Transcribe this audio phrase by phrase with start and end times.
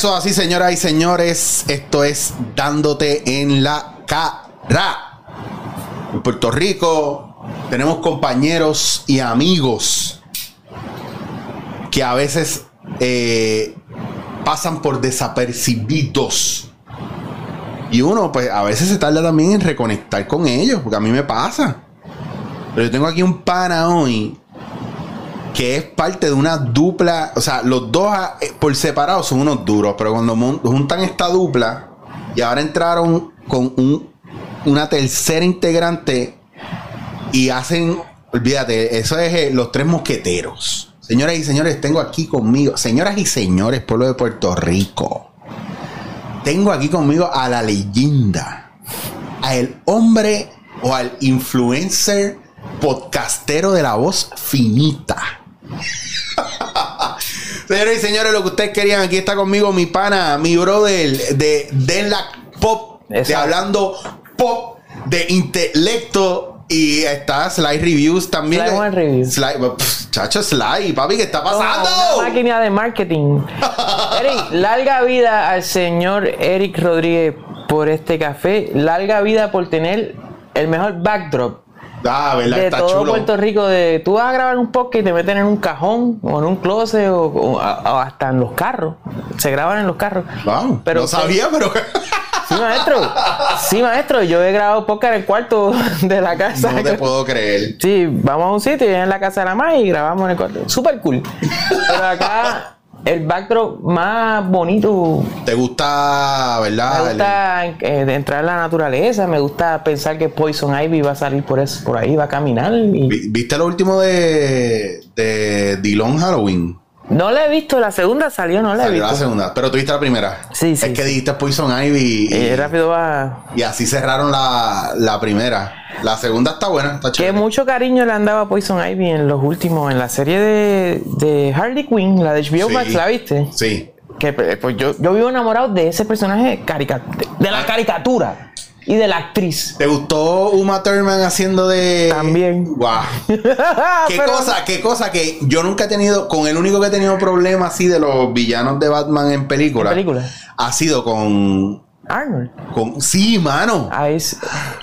[0.00, 5.20] Eso así, señoras y señores, esto es dándote en la cara.
[6.10, 10.22] En Puerto Rico tenemos compañeros y amigos
[11.90, 12.64] que a veces
[12.98, 13.76] eh,
[14.42, 16.70] pasan por desapercibidos.
[17.90, 21.10] Y uno, pues, a veces se tarda también en reconectar con ellos, porque a mí
[21.10, 21.76] me pasa.
[22.74, 24.40] Pero yo tengo aquí un pana hoy
[25.54, 27.32] que es parte de una dupla.
[27.36, 31.28] O sea, los dos ah, eh, por separado son unos duros, pero cuando juntan esta
[31.28, 31.88] dupla
[32.34, 34.10] y ahora entraron con un-
[34.66, 36.38] una tercera integrante
[37.32, 38.00] y hacen,
[38.32, 40.94] olvídate, eso es eh, los tres mosqueteros.
[41.00, 45.30] Señoras y señores, tengo aquí conmigo, señoras y señores, pueblo de Puerto Rico,
[46.44, 48.70] tengo aquí conmigo a la leyenda,
[49.42, 52.38] al hombre o al influencer
[52.80, 55.39] podcastero de la voz finita.
[57.68, 61.68] Señores y señores, lo que ustedes querían, aquí está conmigo mi pana, mi brother de,
[61.70, 62.18] de la
[62.60, 63.42] pop, de Exacto.
[63.42, 63.96] hablando
[64.36, 68.66] pop, de intelecto y está Sly Reviews también.
[68.66, 69.34] Sly One Reviews.
[69.34, 71.88] Sly, pff, chacho, Sly, papi, ¿qué está pasando?
[72.18, 73.40] Una máquina de marketing.
[74.20, 77.34] Eric, larga vida al señor Eric Rodríguez
[77.68, 78.70] por este café.
[78.74, 80.16] Larga vida por tener
[80.54, 81.60] el mejor backdrop
[82.08, 82.56] Ah, ¿verdad?
[82.56, 83.12] de está todo chulo.
[83.12, 83.66] Puerto Rico.
[83.66, 86.44] De, tú vas a grabar un podcast y te meten en un cajón o en
[86.44, 87.58] un closet o, o- o
[87.98, 88.94] hasta en los carros.
[89.38, 90.24] Se graban en los carros.
[90.44, 91.70] Wow, Pero no sabía, pero
[92.48, 92.96] Sí, maestro.
[93.60, 94.22] Sí, maestro.
[94.24, 96.72] Yo he grabado podcast en el cuarto de la casa.
[96.72, 97.76] no te puedo creer.
[97.80, 100.30] Sí, vamos a un sitio y en la casa de la madre y grabamos en
[100.32, 100.68] el cuarto.
[100.68, 101.22] Super cool.
[101.88, 105.22] Pero acá el backdrop más bonito.
[105.44, 107.02] ¿Te gusta, verdad?
[107.02, 109.26] Me gusta eh, de entrar en la naturaleza.
[109.26, 112.28] Me gusta pensar que Poison Ivy va a salir por, eso, por ahí, va a
[112.28, 112.72] caminar.
[112.72, 116.78] y- ¿Viste lo último de, de Dillon Halloween?
[117.08, 117.80] No la he visto.
[117.80, 119.24] La segunda salió, no la he Salió la visto.
[119.24, 120.42] segunda, pero tuviste la primera.
[120.52, 123.46] Sí, sí, Es que dijiste Poison Ivy y, Eh, rápido va.
[123.56, 125.74] y así cerraron la, la primera.
[126.02, 127.32] La segunda está buena, está Que chévere.
[127.38, 131.86] mucho cariño le andaba Poison Ivy en los últimos, en la serie de, de Harley
[131.86, 132.74] Quinn, la de HBO Sí.
[132.74, 133.48] Max, ¿la viste?
[133.52, 133.90] Sí.
[134.18, 138.52] que eh, pues yo, yo vivo enamorado de ese personaje carica- de, de la caricatura
[138.86, 139.76] y de la actriz.
[139.78, 142.08] ¿Te gustó Uma Thurman haciendo de.
[142.10, 142.64] También.
[142.74, 143.02] Guau.
[143.26, 143.36] ¿Qué
[144.08, 144.64] Pero- cosa?
[144.64, 145.10] ¿Qué cosa?
[145.12, 146.28] Que yo nunca he tenido.
[146.28, 149.90] Con el único que he tenido problemas así de los villanos de Batman en película.
[149.90, 150.28] ¿En película?
[150.56, 151.82] Ha sido con.
[152.10, 152.50] Arnold.
[152.74, 153.88] con sí, mano.
[153.92, 154.36] Ahí es-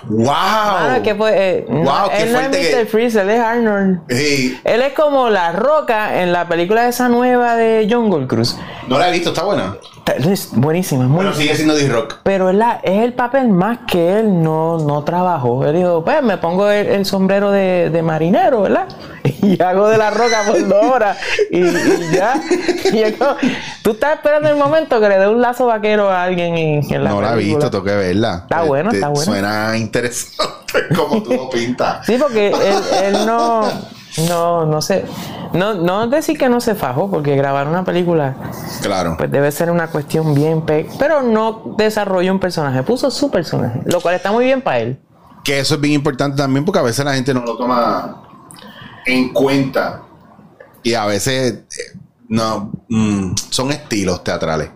[0.09, 0.27] ¡Wow!
[0.29, 2.87] Ah, que fue, eh, no, Wow, qué él no es fuerte que- Mr.
[2.87, 3.99] Freeze, él es Arnold.
[4.09, 8.57] Ey, Él es como la roca en la película esa nueva de Jungle Cruise.
[8.87, 9.75] no la he visto, está buena.
[10.07, 12.15] Es buenísima, es muy Pero sigue siendo D-Rock.
[12.23, 15.65] Pero es, la- es el papel más que él no, no trabajó.
[15.65, 18.87] Él dijo, pues me pongo el, el sombrero de, de marinero, ¿verdad?
[19.41, 21.17] Y hago de la roca por dos horas.
[21.51, 22.41] Y, y ya.
[22.93, 23.35] Y como-
[23.83, 27.03] tú estás esperando el momento que le dé un lazo vaquero a alguien en, en
[27.03, 27.65] la no la he película.
[27.65, 28.39] visto, tengo que verla.
[28.43, 29.23] Está bueno, está bueno.
[29.25, 30.45] Suena interesante
[30.95, 32.05] como tú lo pintas.
[32.05, 33.67] Sí, porque él, él no,
[34.29, 35.05] no, no sé.
[35.53, 38.35] No, no decir que no se fajó, porque grabar una película
[38.81, 39.15] Claro.
[39.17, 40.61] pues debe ser una cuestión bien...
[40.63, 44.79] pe- Pero no desarrolló un personaje, puso su personaje, lo cual está muy bien para
[44.79, 44.99] él.
[45.43, 48.23] Que eso es bien importante también porque a veces la gente no lo toma
[49.05, 50.03] en cuenta.
[50.83, 51.97] Y a veces eh,
[52.27, 54.69] no mm, son estilos teatrales.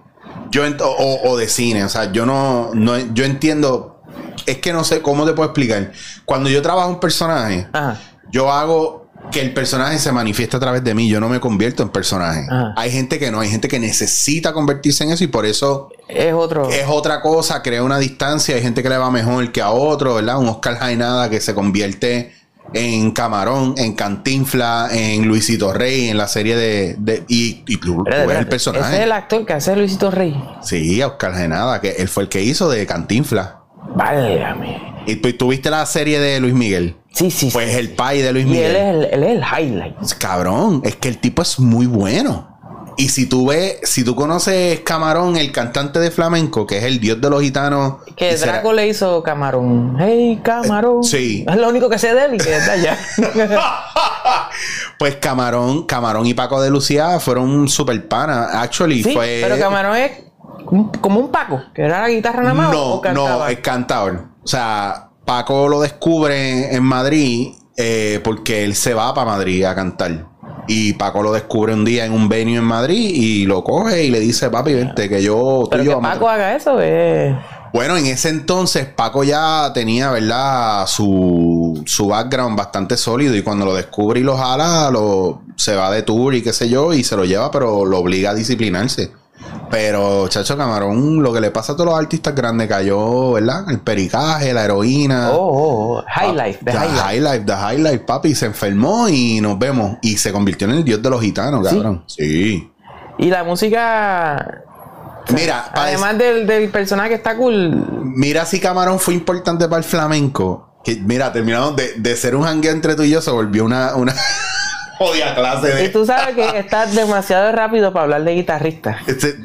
[0.49, 1.83] Yo o, o de cine.
[1.83, 4.01] O sea, yo no, no yo entiendo.
[4.45, 5.91] Es que no sé cómo te puedo explicar.
[6.25, 7.97] Cuando yo trabajo un personaje, Ajá.
[8.31, 9.00] yo hago
[9.31, 11.07] que el personaje se manifieste a través de mí.
[11.09, 12.45] Yo no me convierto en personaje.
[12.49, 12.73] Ajá.
[12.77, 16.33] Hay gente que no, hay gente que necesita convertirse en eso y por eso Es
[16.33, 16.69] otro...
[16.69, 18.55] es otra cosa, crea una distancia.
[18.55, 20.37] Hay gente que le va mejor que a otro, ¿verdad?
[20.37, 22.33] Un Oscar Jainada que se convierte
[22.73, 26.95] en Camarón, en Cantinfla, en Luisito Rey, en la serie de.
[26.99, 28.85] de- y, y tú, el personaje.
[28.85, 30.41] Ese es el actor que hace Luisito Rey.
[30.63, 33.60] Sí, Oscar Jainada, que él fue el que hizo de Cantinfla.
[33.95, 34.91] Válgame.
[35.05, 36.95] Y tú, viste la serie de Luis Miguel.
[37.13, 37.53] Sí, sí, sí.
[37.53, 38.75] Pues el pai de Luis Y él Miguel.
[38.75, 39.95] es, el, él es el highlight.
[40.19, 42.49] Cabrón, es que el tipo es muy bueno.
[42.97, 46.99] Y si tú ves, si tú conoces Camarón, el cantante de flamenco, que es el
[46.99, 47.95] dios de los gitanos.
[48.15, 49.95] Que y será- Draco le hizo Camarón.
[49.99, 50.99] Hey, Camarón.
[51.03, 51.45] Eh, sí.
[51.49, 52.97] Es lo único que sé de él y que es de allá.
[54.97, 58.61] Pues Camarón, Camarón y Paco de Lucía fueron super pana.
[58.61, 59.39] Actually, sí, fue.
[59.41, 60.11] pero Camarón es
[60.71, 63.29] un- como un Paco, que era la guitarra nada más No, o cantaba.
[63.29, 64.25] no, es cantador.
[64.43, 69.73] O sea, Paco lo descubre en Madrid eh, porque él se va para Madrid a
[69.75, 70.25] cantar.
[70.67, 74.11] Y Paco lo descubre un día en un venue en Madrid y lo coge y
[74.11, 76.79] le dice, papi, vente, que yo, tú Pero y yo que a Paco haga eso
[76.79, 77.35] es...
[77.73, 80.85] Bueno, en ese entonces Paco ya tenía, ¿verdad?
[80.87, 85.89] Su, su background bastante sólido y cuando lo descubre y lo jala, lo, se va
[85.89, 89.11] de tour y qué sé yo y se lo lleva, pero lo obliga a disciplinarse.
[89.69, 93.69] Pero, chacho, Camarón, lo que le pasa a todos los artistas grandes cayó, ¿verdad?
[93.69, 95.31] El pericaje, la heroína.
[95.31, 96.03] Oh, oh, oh.
[96.07, 97.43] High Life, The, high, life.
[97.45, 98.35] The High Life, papi.
[98.35, 99.97] Se enfermó y nos vemos.
[100.01, 102.03] Y se convirtió en el dios de los gitanos, cabrón.
[102.07, 102.69] Sí.
[103.17, 104.63] Y la música.
[105.33, 107.85] Mira, además del, del, personaje que está cool.
[108.03, 110.79] Mira si Camarón fue importante para el flamenco.
[110.83, 113.95] Que, mira, terminamos de, de ser un jangueo entre tú y yo, se volvió una,
[113.95, 114.13] una,
[115.01, 115.85] Odia clase de.
[115.85, 118.99] Y tú sabes que estás demasiado rápido para hablar de guitarrista.
[119.07, 119.35] Este,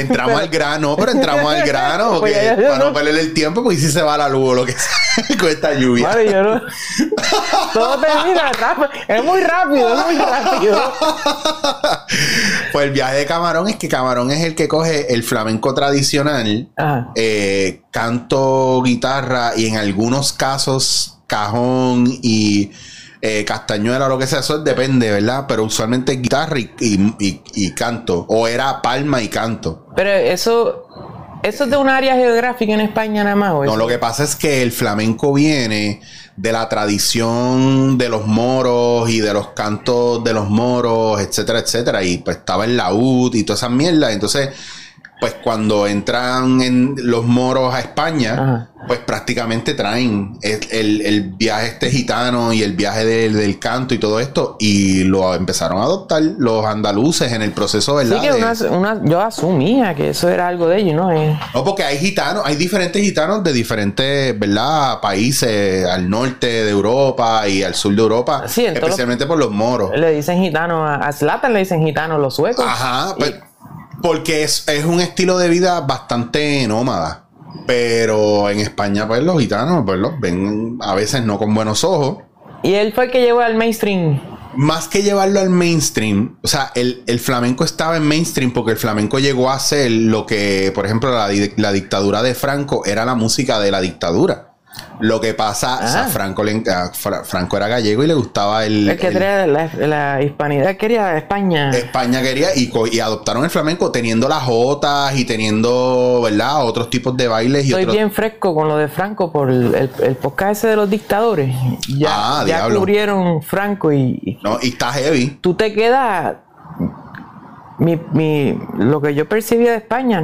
[0.00, 3.80] entramos al grano, pero entramos al grano, porque pues para no perder el tiempo, pues
[3.80, 6.08] si se va la luz o lo que sea con esta lluvia.
[6.08, 6.62] Vale, yo no.
[7.72, 8.88] Todo termina rápido.
[9.08, 10.92] Es muy rápido, es muy rápido.
[12.72, 16.68] Pues el viaje de Camarón es que Camarón es el que coge el flamenco tradicional,
[17.16, 22.72] eh, canto, guitarra y en algunos casos cajón y
[23.22, 25.44] eh, castañuela, lo que sea, eso depende, ¿verdad?
[25.46, 29.86] Pero usualmente guitarra y, canto, o era palma y canto.
[29.94, 30.86] Pero eso,
[31.42, 33.52] eso es de un área geográfica en España nada más.
[33.52, 36.00] no, lo que pasa es que el flamenco viene
[36.36, 42.02] de la tradición de los moros y de los cantos de los moros, etcétera, etcétera.
[42.02, 44.14] Y pues estaba en la UD y todas esas mierdas.
[44.14, 44.48] Entonces
[45.20, 52.52] pues cuando entran en los moros a España, pues prácticamente traen el, viaje este gitano
[52.52, 57.32] y el viaje del canto y todo esto y lo empezaron a adoptar los andaluces
[57.32, 58.20] en el proceso, ¿verdad?
[58.20, 61.10] Sí, que una, yo asumía que eso era algo de ellos, ¿no?
[61.10, 65.00] No, porque hay gitanos, hay diferentes gitanos de diferentes, ¿verdad?
[65.00, 69.90] Países al norte de Europa y al sur de Europa, especialmente por los moros.
[69.94, 72.64] Le dicen gitanos, a Slatan le dicen gitanos los suecos.
[72.66, 73.34] Ajá, pues...
[74.02, 77.26] Porque es, un estilo de vida bastante nómada.
[77.66, 82.18] Pero en España, pues los gitanos, pues los ven a veces no con buenos ojos.
[82.62, 84.20] Y él fue el que llevó al mainstream.
[84.56, 89.20] Más que llevarlo al mainstream, o sea, el, flamenco estaba en mainstream porque el flamenco
[89.20, 93.60] llegó a ser lo que, por ejemplo, la, la dictadura de Franco era la música
[93.60, 94.49] de la dictadura.
[95.00, 96.08] Lo que pasa, o sea, ah.
[96.08, 96.42] Franco,
[97.24, 98.90] Franco era gallego y le gustaba el.
[98.90, 101.70] El que la, hispanidad, quería España.
[101.70, 106.66] España quería y, y, adoptaron el flamenco teniendo las jotas y teniendo, ¿verdad?
[106.66, 107.64] Otros tipos de bailes.
[107.64, 110.90] Y Estoy bien fresco con lo de Franco por el, el, podcast ese de los
[110.90, 111.54] dictadores.
[111.88, 114.38] Ya, ah, ya cubrieron Franco y.
[114.42, 115.38] No, y está heavy.
[115.40, 116.36] Tú te quedas.
[117.78, 120.22] Mi, mi, lo que yo percibía de España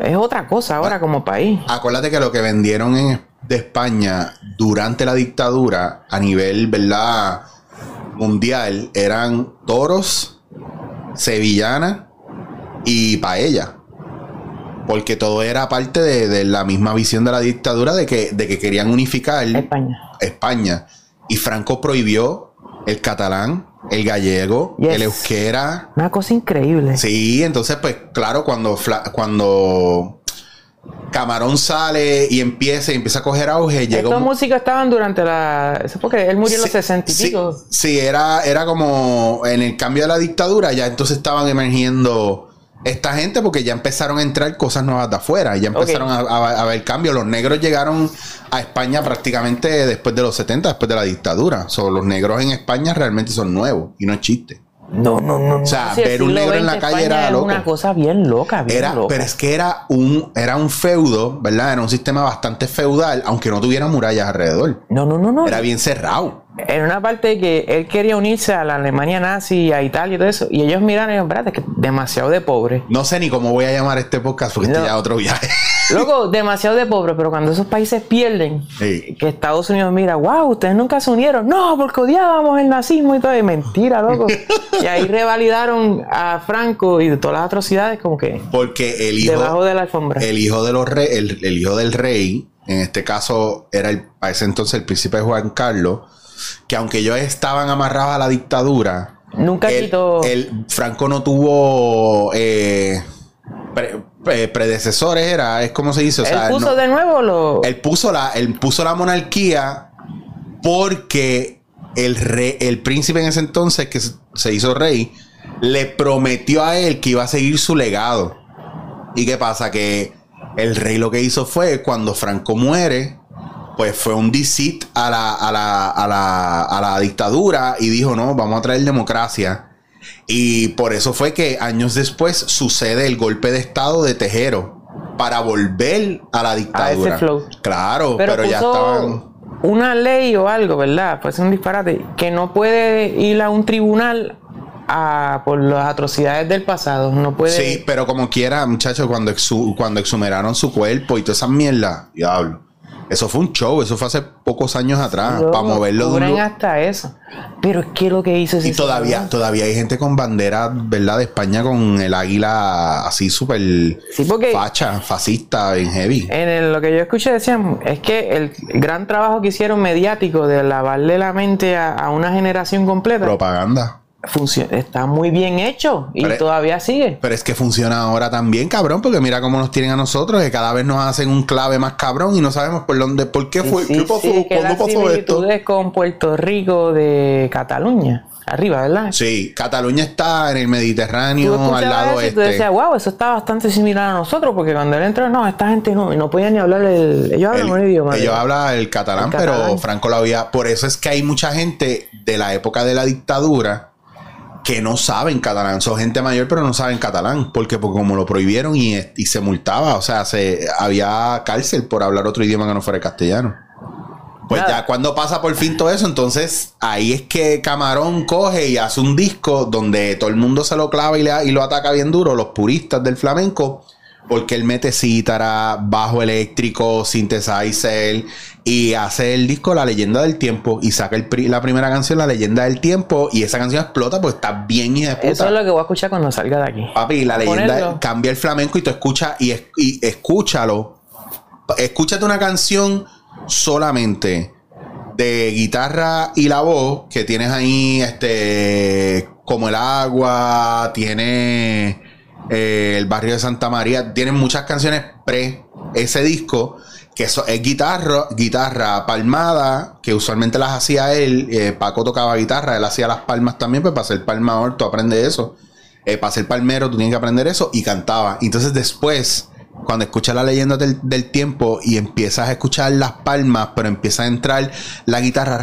[0.00, 1.60] es otra cosa ahora como país.
[1.68, 7.42] Acuérdate que lo que vendieron en de España durante la dictadura a nivel, ¿verdad?
[8.14, 10.40] Mundial eran toros,
[11.14, 12.08] sevillana
[12.84, 13.74] y paella.
[14.86, 18.58] Porque todo era parte de, la misma visión de la dictadura de que, de que
[18.58, 19.98] querían unificar España.
[20.20, 20.86] España.
[21.28, 22.54] Y Franco prohibió
[22.86, 25.90] el catalán, el gallego, el euskera.
[25.96, 26.96] Una cosa increíble.
[26.96, 28.78] Sí, entonces, pues claro, cuando,
[29.12, 30.22] cuando
[31.10, 33.84] Camarón sale y empieza y empieza a coger auge.
[33.84, 35.80] Estos músicos estaban durante la.
[35.84, 37.56] Eso porque él murió en los 60 y pico.
[37.70, 42.50] Sí, era, era como en el cambio de la dictadura, ya entonces estaban emergiendo
[42.84, 46.84] esta gente porque ya empezaron a entrar cosas nuevas de afuera, ya empezaron a, ver
[46.84, 47.12] cambio.
[47.12, 48.10] Los negros llegaron
[48.50, 51.68] a España prácticamente después de los 70, después de la dictadura.
[51.68, 54.60] So, los negros en España realmente son nuevos y no es chiste.
[54.90, 55.62] No, no, no.
[55.62, 57.44] O sea, ver un negro en la calle era loco.
[57.44, 59.08] una cosa bien loca, bien era, loca.
[59.08, 61.72] Pero es que era un, era un feudo, ¿verdad?
[61.72, 64.82] Era un sistema bastante feudal, aunque no tuviera murallas alrededor.
[64.88, 65.46] No, no, no, no.
[65.46, 66.44] Era bien cerrado.
[66.58, 70.28] En una parte que él quería unirse a la Alemania nazi, a Italia y todo
[70.28, 72.82] eso, y ellos miran y dicen, espérate, que demasiado de pobre.
[72.88, 75.48] No sé ni cómo voy a llamar este podcast porque este ya es otro viaje.
[75.90, 80.74] Loco, demasiado de pobre, pero cuando esos países pierden, que Estados Unidos mira, wow, ustedes
[80.74, 81.46] nunca se unieron.
[81.46, 83.32] No, porque odiábamos el nazismo y todo.
[83.32, 84.26] Es mentira, loco.
[84.82, 88.40] y ahí revalidaron a Franco y de todas las atrocidades, como que.
[88.50, 89.32] Porque el hijo.
[89.32, 90.20] Debajo de la alfombra.
[90.20, 94.30] El hijo de los rey, el, hijo del rey, en este caso era el, a
[94.30, 96.00] ese entonces el príncipe Juan Carlos,
[96.66, 99.20] que aunque ellos estaban amarrados a la dictadura.
[99.36, 100.22] Nunca quitó.
[100.22, 102.32] El Franco no tuvo.
[102.34, 103.02] Eh,
[104.52, 106.22] predecesores era, es como se dice.
[106.22, 107.62] O él puso de nuevo lo.
[107.62, 109.90] Él puso la, él puso la monarquía
[110.62, 111.62] porque
[111.96, 114.00] el rey, el príncipe en ese entonces que
[114.34, 115.12] se hizo rey,
[115.60, 118.36] le prometió a él que iba a seguir su legado.
[119.14, 119.70] ¿Y qué pasa?
[119.70, 120.12] Que
[120.56, 123.18] el rey lo que hizo fue cuando Franco muere,
[123.76, 128.16] pues fue un deceit a la, a la, a la, a la dictadura y dijo,
[128.16, 129.65] no, vamos a traer democracia.
[130.26, 134.82] Y por eso fue que años después sucede el golpe de estado de Tejero
[135.16, 137.16] para volver a la dictadura.
[137.62, 139.24] Claro, pero, ya estaban
[139.62, 141.20] una ley o algo, ¿verdad?
[141.22, 144.38] Pues un disparate que no puede ir a un tribunal
[144.88, 147.12] a, por las atrocidades del pasado.
[147.12, 147.52] No puede.
[147.56, 152.10] Sí, pero como quiera, muchachos, cuando, exhu- cuando exhumeraron su cuerpo y toda esa mierda,
[152.14, 152.60] diablo.
[153.08, 156.80] Eso fue un show, eso fue hace pocos años atrás, para moverlo de un hasta
[156.80, 157.14] eso.
[157.62, 161.18] Pero es que lo que hizo ese Y todavía, todavía hay gente con bandera, ¿verdad?
[161.18, 163.60] De España con el águila así súper
[164.12, 166.26] Sí, facha, fascista, bien heavy.
[166.30, 170.46] En el- lo que yo escuché decían es que el gran trabajo que hicieron mediático
[170.46, 174.00] de lavarle la mente a, a una generación completa Propaganda.
[174.70, 177.18] Está muy bien hecho y Pero- todavía sigue.
[177.20, 180.50] Pero es que funciona ahora también, cabrón, porque mira cómo nos tienen a nosotros, que
[180.50, 183.62] cada vez nos hacen un clave más cabrón y no sabemos por dónde, por qué
[183.62, 185.42] fue, Sí, qué pasó, sí, cuándo pasó esto.
[185.64, 189.08] con Puerto Rico de Cataluña, arriba, ¿verdad?
[189.12, 192.52] Sí, Cataluña está en el Mediterráneo, al lado eso y tú este.
[192.52, 195.92] decías, wow, eso está bastante similar a nosotros, porque cuando él entró, no, esta gente
[195.94, 197.32] no, no podía ni hablar el.
[197.34, 198.16] Ellos hablan El- un idioma.
[198.16, 199.78] ellos hablan el catalán, El pero catalán.
[199.78, 200.50] Franco lo había.
[200.50, 203.90] Por eso es que hay mucha gente de la época de la dictadura
[204.66, 205.80] que no saben catalán.
[205.80, 207.52] Son gente mayor, pero no saben catalán.
[207.52, 212.02] Porque, porque como lo prohibieron y, y se multaba, o sea, se, había cárcel por
[212.02, 213.54] hablar otro idioma que no fuera el castellano.
[214.48, 214.78] Pues Nada.
[214.78, 219.00] ya cuando pasa por fin todo eso, entonces ahí es que Camarón coge y hace
[219.00, 222.10] un disco donde todo el mundo se lo clava y, le, y lo ataca bien
[222.10, 223.84] duro, los puristas del flamenco,
[224.28, 228.24] porque él mete cítara, bajo eléctrico, synthesizer
[228.64, 232.18] y hace el disco La leyenda del tiempo y saca el pri- la primera canción
[232.18, 235.28] La leyenda del tiempo y esa canción explota pues está bien hija de puta.
[235.30, 236.82] Eso es lo que voy a escuchar cuando salga de aquí.
[236.92, 237.98] Papi, la leyenda Ponerlo.
[238.00, 240.98] cambia el flamenco y tú escuchas y, es- y escúchalo.
[241.78, 243.06] Escúchate una canción
[243.46, 244.52] solamente
[245.16, 252.02] de guitarra y la voz que tienes ahí, este, como el agua, tiene
[252.50, 256.78] eh, el barrio de Santa María, tienen muchas canciones pre ese disco
[257.16, 262.76] que eso es guitarra, guitarra palmada, que usualmente las hacía él, eh, Paco tocaba guitarra,
[262.76, 265.56] él hacía las palmas también, pues para ser palmador tú aprendes eso.
[266.04, 268.36] Eh, para ser palmero tú tienes que aprender eso y cantaba.
[268.42, 269.48] Entonces después,
[269.86, 274.24] cuando escuchas la leyenda del, del tiempo y empiezas a escuchar las palmas, pero empieza
[274.24, 274.70] a entrar
[275.06, 275.58] la guitarra,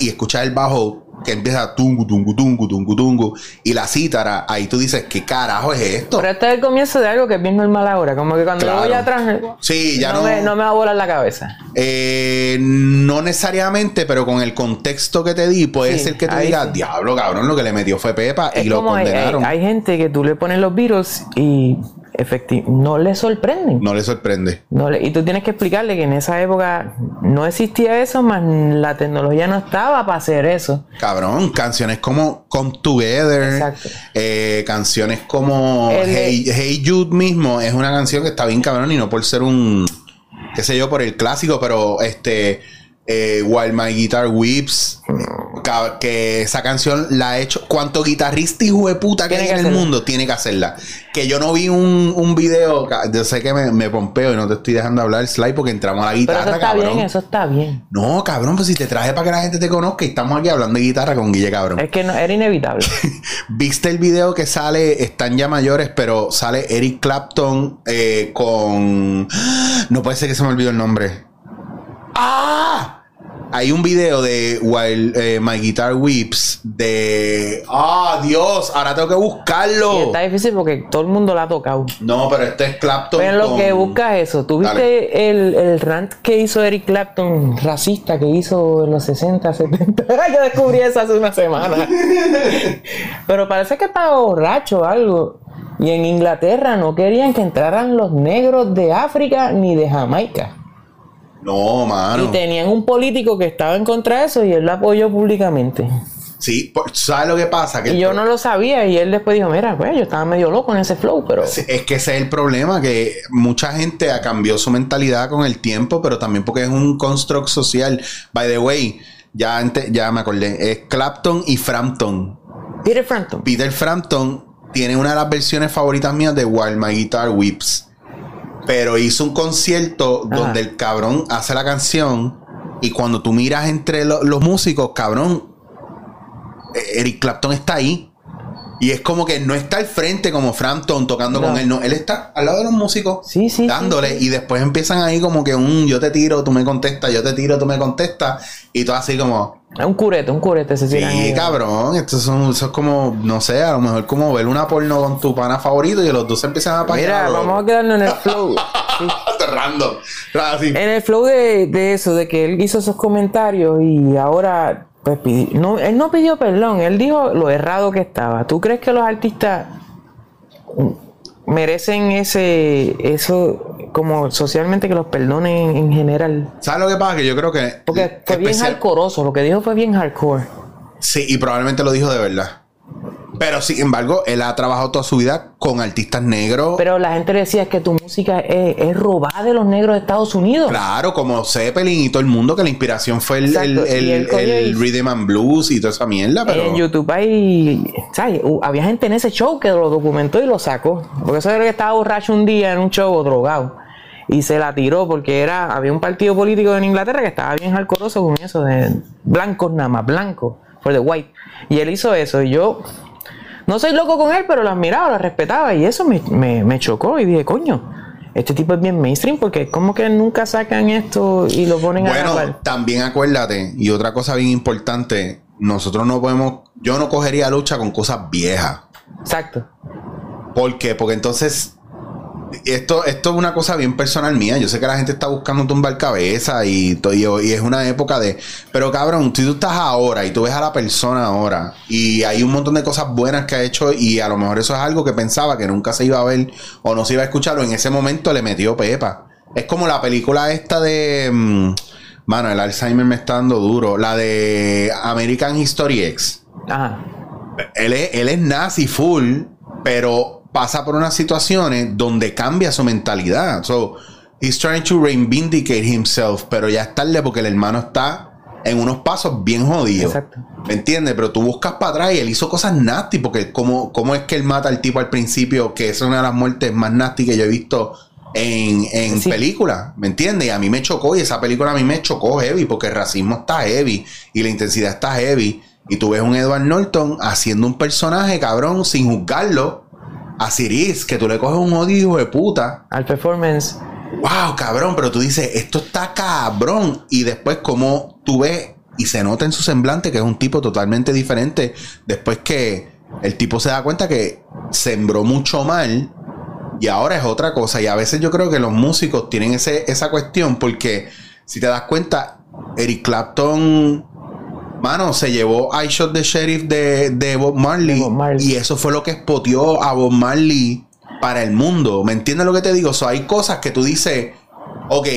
[0.00, 4.66] y escuchar el bajo que empieza tungu, tungu, tungu, tungu, tungu, y la cítara, ahí
[4.66, 6.18] tú dices, ¿qué carajo es esto?
[6.18, 8.14] Pero este es el comienzo de algo que es bien normal ahora.
[8.16, 8.80] Como que cuando Claro.
[8.82, 11.56] voy atrás, Sí, ya no- Me, no me va a volar la cabeza.
[11.74, 16.36] Eh, no necesariamente, pero con el contexto que te di, puede Sí, ser que tú
[16.36, 16.70] digas, sí.
[16.74, 19.44] diablo, cabrón, lo que le metió fue Pepa y lo como hay, hay- condenaron.
[19.44, 21.76] hay gente que tú le pones los virus y
[22.18, 23.80] efecti- no le sorprenden.
[23.80, 24.62] No le sorprende.
[24.70, 28.42] No le- y tú tienes que explicarle que en esa época no existía eso, más
[28.44, 30.84] la tecnología no estaba para hacer eso.
[31.00, 33.74] Cabrón, canciones como Come Together,
[34.14, 38.90] eh, canciones como El hey, Hey Jude mismo, es una canción que está bien cabrón
[38.92, 39.86] y no por ser un,
[40.54, 42.60] qué sé yo, por el clásico, pero este,
[43.10, 44.26] eh, While My Guitar
[45.64, 49.66] ca- que esa canción la ha hecho, cuanto guitarrista hijo de puta que hay en
[49.66, 50.76] el mundo, tiene que hacerla.
[51.14, 54.46] Que yo no vi un, un video, yo sé que me, me pompeo y no
[54.46, 56.94] te estoy dejando hablar, Sly, porque entramos a la Pero guitarra, eso está cabrón.
[56.94, 57.84] bien, eso está bien.
[57.90, 60.50] No, cabrón, pues si te traje para que la gente te conozca y estamos aquí
[60.50, 61.80] hablando de guitarra con Guille, cabrón.
[61.80, 62.84] Es que no, era inevitable.
[63.48, 69.26] ¿Viste el video que sale, están ya mayores, pero sale Eric Clapton eh, con...
[69.88, 71.24] No puede ser que se me olvidó el nombre.
[72.14, 72.97] ¡Ah!
[73.50, 77.62] Hay un video de While eh, My Guitar Weeps de...
[77.66, 78.70] ¡Ah, Dios!
[78.74, 80.02] Ahora tengo que Y buscarlo.
[80.02, 81.86] está difícil porque todo el mundo la ha tocado.
[82.00, 84.44] No, pero este es Clapton Pero lo que busca es eso.
[84.44, 89.54] ¿Tú viste el, el rant que hizo Eric Clapton, racista, que hizo en los 60,
[89.54, 90.04] 70?
[90.34, 91.88] Yo descubrí eso hace una semana.
[93.26, 95.40] Pero parece que estaba borracho o algo.
[95.78, 100.57] Y en Inglaterra no querían que entraran los negros de África ni de Jamaica.
[101.42, 102.24] No, mano.
[102.24, 105.88] Y tenían un político que estaba en contra de eso y él lo apoyó públicamente.
[106.38, 107.82] Sí, ¿sabes lo que pasa?
[107.82, 110.50] Que Y yo no lo sabía y él después dijo, mira, pues yo estaba medio
[110.50, 111.42] loco en ese flow, pero...
[111.42, 115.58] Es que ese es el problema, que mucha gente ha cambiado su mentalidad con el
[115.58, 118.00] tiempo, pero también porque es un construct social.
[118.32, 119.00] By the way,
[119.32, 122.38] ya, ya me acordé, es Clapton y Frampton.
[122.84, 123.42] Peter Frampton.
[123.42, 127.87] Peter Frampton tiene una de las versiones favoritas mías de While My Guitar Weeps.
[128.68, 130.36] Pero hizo un concierto Ajá.
[130.44, 132.38] donde el cabrón hace la canción
[132.80, 135.44] y cuando tú miras entre lo- los músicos, cabrón,
[136.76, 138.12] eh, Eric Clapton está ahí.
[138.80, 141.48] Y es como que no está al frente como Frampton tocando No.
[141.48, 144.28] con él, no, él está al lado de los músicos Sí, sí, sí, dándole y
[144.28, 147.58] después empiezan ahí como que un yo te tiro, tú me contestas, yo te tiro,
[147.58, 151.32] tú me contestas y todo así como Es un curete, un curete se tiran Sí,
[151.34, 154.66] cabrón, esto es, un- eso es como, no sé, a lo mejor como ver una
[154.66, 157.00] porno con tu pana favorito y los dos se empiezan a apagar.
[157.02, 158.54] Mira, vamos a quedarnos en el flow.
[158.98, 159.06] Sí.
[159.54, 159.94] Random.
[160.54, 160.68] Así.
[160.70, 165.20] En el flow de, de eso, de que él hizo esos comentarios y ahora Pues
[165.52, 168.48] no, él no pidió perdón, él dijo lo errado que estaba.
[168.48, 169.66] ¿Tú crees que los artistas
[171.46, 176.48] merecen ese, eso, como socialmente que los perdonen en general?
[176.60, 177.16] ¿Sabes lo que pasa?
[177.16, 177.74] Que yo creo que.
[177.84, 180.44] Porque fue bien hardcoreoso, lo que dijo fue bien hardcore.
[181.00, 182.62] Sí, y probablemente lo dijo de verdad.
[183.38, 186.74] Pero sin embargo, él ha trabajado toda su vida con artistas negros.
[186.76, 190.00] Pero la gente le decía que tu música es, es robada de los negros de
[190.00, 190.70] Estados Unidos.
[190.70, 193.78] Claro, como Zeppelin y todo el mundo, que la inspiración fue el, el,
[194.28, 196.64] el- Rhythm and Blues y toda esa mierda, pero.
[196.64, 198.40] En YouTube hay, ¿sabes?
[198.62, 201.02] Había gente en ese show que lo documentó y lo sacó.
[201.22, 203.76] Porque eso era que estaba borracho un día en un show o drogado.
[204.28, 207.74] Y se la tiró porque era, había un partido político en Inglaterra que estaba bien
[207.74, 208.94] alcoroso con eso de
[209.24, 211.30] blancos nada más, blanco, for the white.
[211.70, 212.42] Y él hizo eso.
[212.42, 212.82] Y yo
[213.66, 215.74] no soy loco con él, pero lo admiraba, lo respetaba.
[215.74, 217.18] Y eso me, me- me chocó.
[217.18, 217.94] Y dije, coño,
[218.34, 222.10] este tipo es bien mainstream porque como que nunca sacan esto y lo ponen a
[222.10, 227.78] Bueno, también acuérdate, y otra cosa bien importante, nosotros no podemos, yo no cogería lucha
[227.78, 228.80] con cosas viejas.
[229.20, 229.64] Exacto.
[230.54, 230.94] ¿Por qué?
[230.94, 231.77] Porque entonces,
[232.64, 234.58] esto, esto es una cosa bien personal mía.
[234.58, 237.86] Yo sé que la gente está buscando tumbar cabeza y, to- y, y es una
[237.88, 238.38] época de...
[238.72, 242.42] Pero cabrón, si tú estás ahora y tú ves a la persona ahora y hay
[242.42, 245.04] un montón de cosas buenas que ha hecho y a lo mejor eso es algo
[245.04, 246.50] que pensaba que nunca se iba a ver
[246.82, 249.26] o no se iba a escuchar o en ese momento le metió pepa.
[249.54, 251.30] Es como la película esta de...
[251.32, 251.74] mm,
[252.26, 253.96] Mano, el Alzheimer me está dando duro.
[253.96, 256.98] La de American History X Ajá.
[257.74, 259.44] él es, él es nazi full,
[259.82, 263.62] pero pasa por unas situaciones donde cambia su mentalidad.
[263.64, 263.96] So,
[264.40, 268.24] he's trying to reivindicate himself, pero ya es tarde porque el hermano está
[268.64, 270.14] en unos pasos bien jodidos.
[270.14, 270.38] Exacto.
[270.66, 271.14] ¿Me entiendes?
[271.14, 274.34] Pero tú buscas para atrás y él hizo cosas nasty, porque cómo, cómo es que
[274.36, 277.36] él mata al tipo al principio, que es una de las muertes más nasty que
[277.36, 277.94] yo he visto
[278.34, 279.30] en, en Sí.
[279.30, 280.48] película, ¿me entiendes?
[280.48, 282.94] Y a mí me chocó, y esa película a mí me chocó heavy, porque el
[282.94, 285.62] racismo está heavy y la intensidad está heavy.
[285.88, 289.84] Y tú ves un Edward Norton haciendo un personaje, cabrón, sin juzgarlo,
[290.38, 292.86] a Siris, que tú le coges un odio hijo de puta.
[292.90, 293.76] Al performance.
[294.20, 297.04] Wow, cabrón, pero tú dices, esto está cabrón.
[297.10, 300.60] Y después, como tú ves y se nota en su semblante que es un tipo
[300.60, 301.74] totalmente diferente,
[302.06, 302.88] después que
[303.22, 306.12] el tipo se da cuenta que sembró mucho mal
[306.80, 307.80] y ahora es otra cosa.
[307.80, 311.08] Y a veces yo creo que los músicos tienen ese, esa cuestión porque
[311.44, 312.40] si te das cuenta,
[312.76, 314.04] Eric Clapton,
[314.80, 318.46] mano, se llevó I Shot the Sheriff de, de Bob Marley, De Bob Marley.
[318.46, 320.84] y eso fue lo que expotió a Bob Marley
[321.20, 322.04] para el mundo.
[322.04, 322.92] ¿Me entiendes lo que te digo?
[322.92, 324.32] So, hay cosas que tú dices,
[324.88, 325.08] ok,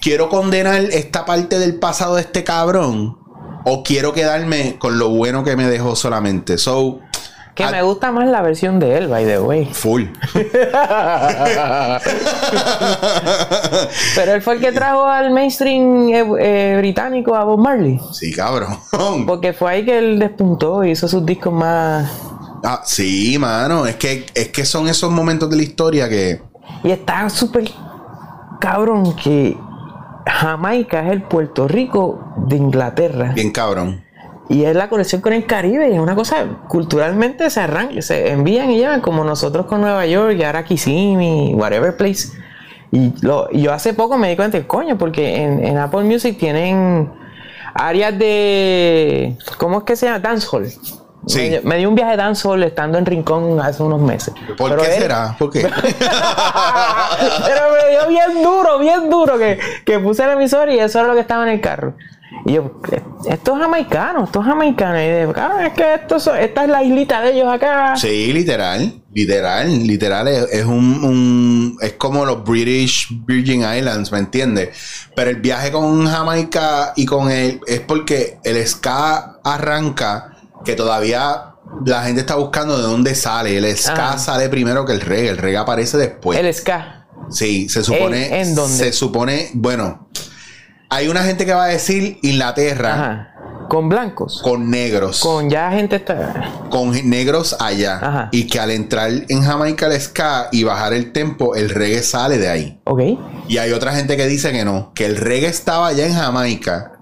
[0.00, 3.18] quiero condenar esta parte del pasado de este cabrón
[3.64, 6.58] o quiero quedarme con lo bueno que me dejó solamente.
[6.58, 7.00] So,
[7.60, 9.66] Que a- me gusta más la versión de él, by the way.
[9.72, 10.04] full.
[14.14, 18.00] Pero él fue el que trajo al mainstream eh, eh, británico a Bob Marley.
[18.12, 18.78] sí, cabrón.
[19.26, 22.10] Porque fue ahí que él despuntó y hizo sus discos más.
[22.64, 23.86] Ah, sí, mano.
[23.86, 26.42] Es que, es que son esos momentos de la historia que.
[26.84, 27.70] Y está súper
[28.60, 29.56] cabrón que
[30.26, 33.32] Jamaica es el Puerto Rico de Inglaterra.
[33.34, 34.04] Bien cabrón.
[34.50, 35.88] Y es la conexión con el Caribe.
[35.88, 40.04] Y es una cosa, culturalmente se arranca, se envían y llevan, como nosotros con Nueva
[40.06, 42.28] York y ahora Kissimmee, whatever place.
[42.92, 47.08] Y lo, yo hace poco me di cuenta, coño, porque en, en Apple Music tienen
[47.74, 49.36] áreas de.
[49.56, 50.18] ¿Cómo es que se llama?
[50.18, 50.66] Dancehall.
[51.26, 51.50] Sí.
[51.50, 54.34] Me, me di un viaje de dancehall estando en Rincón hace unos meses.
[54.58, 55.36] ¿Por Pero qué él- será?
[55.38, 55.60] ¿Por qué?
[57.46, 61.08] Pero me dio bien duro, bien duro que, que puse el emisor y eso era
[61.08, 61.94] lo que estaba en el carro.
[62.46, 62.80] Y yo,
[63.28, 65.00] esto es jamaicano, esto es jamaicano.
[65.02, 67.96] Y yo, cabrón, es que esto, esta es la islita de ellos acá.
[67.96, 74.18] Sí, literal, literal, literal es, es un, un- es como los British Virgin Islands, ¿me
[74.20, 74.70] entiendes?
[75.16, 81.46] Pero el viaje con Jamaica y con él es porque el ska arranca que todavía
[81.84, 83.56] la gente está buscando de dónde sale.
[83.58, 84.18] El ska Ah.
[84.18, 86.38] sale primero que el reggae, el reggae aparece después.
[86.38, 87.06] El ska.
[87.30, 88.26] Sí, se supone.
[88.28, 88.76] ¿En- en dónde?
[88.76, 90.08] Se supone, bueno,
[90.90, 93.26] hay una gente que va a decir Inglaterra Ajá.
[93.68, 94.40] Con blancos.
[94.42, 95.20] con negros.
[95.20, 96.66] Con ya gente está.
[96.70, 97.98] con negros allá.
[98.02, 98.28] Ajá.
[98.32, 102.38] Y que al entrar en Jamaica el ska y bajar el tempo, el reggae sale
[102.38, 102.80] de ahí.
[102.84, 103.00] Ok.
[103.48, 106.92] Y hay otra gente que dice que no, que el reggae estaba allá en Jamaica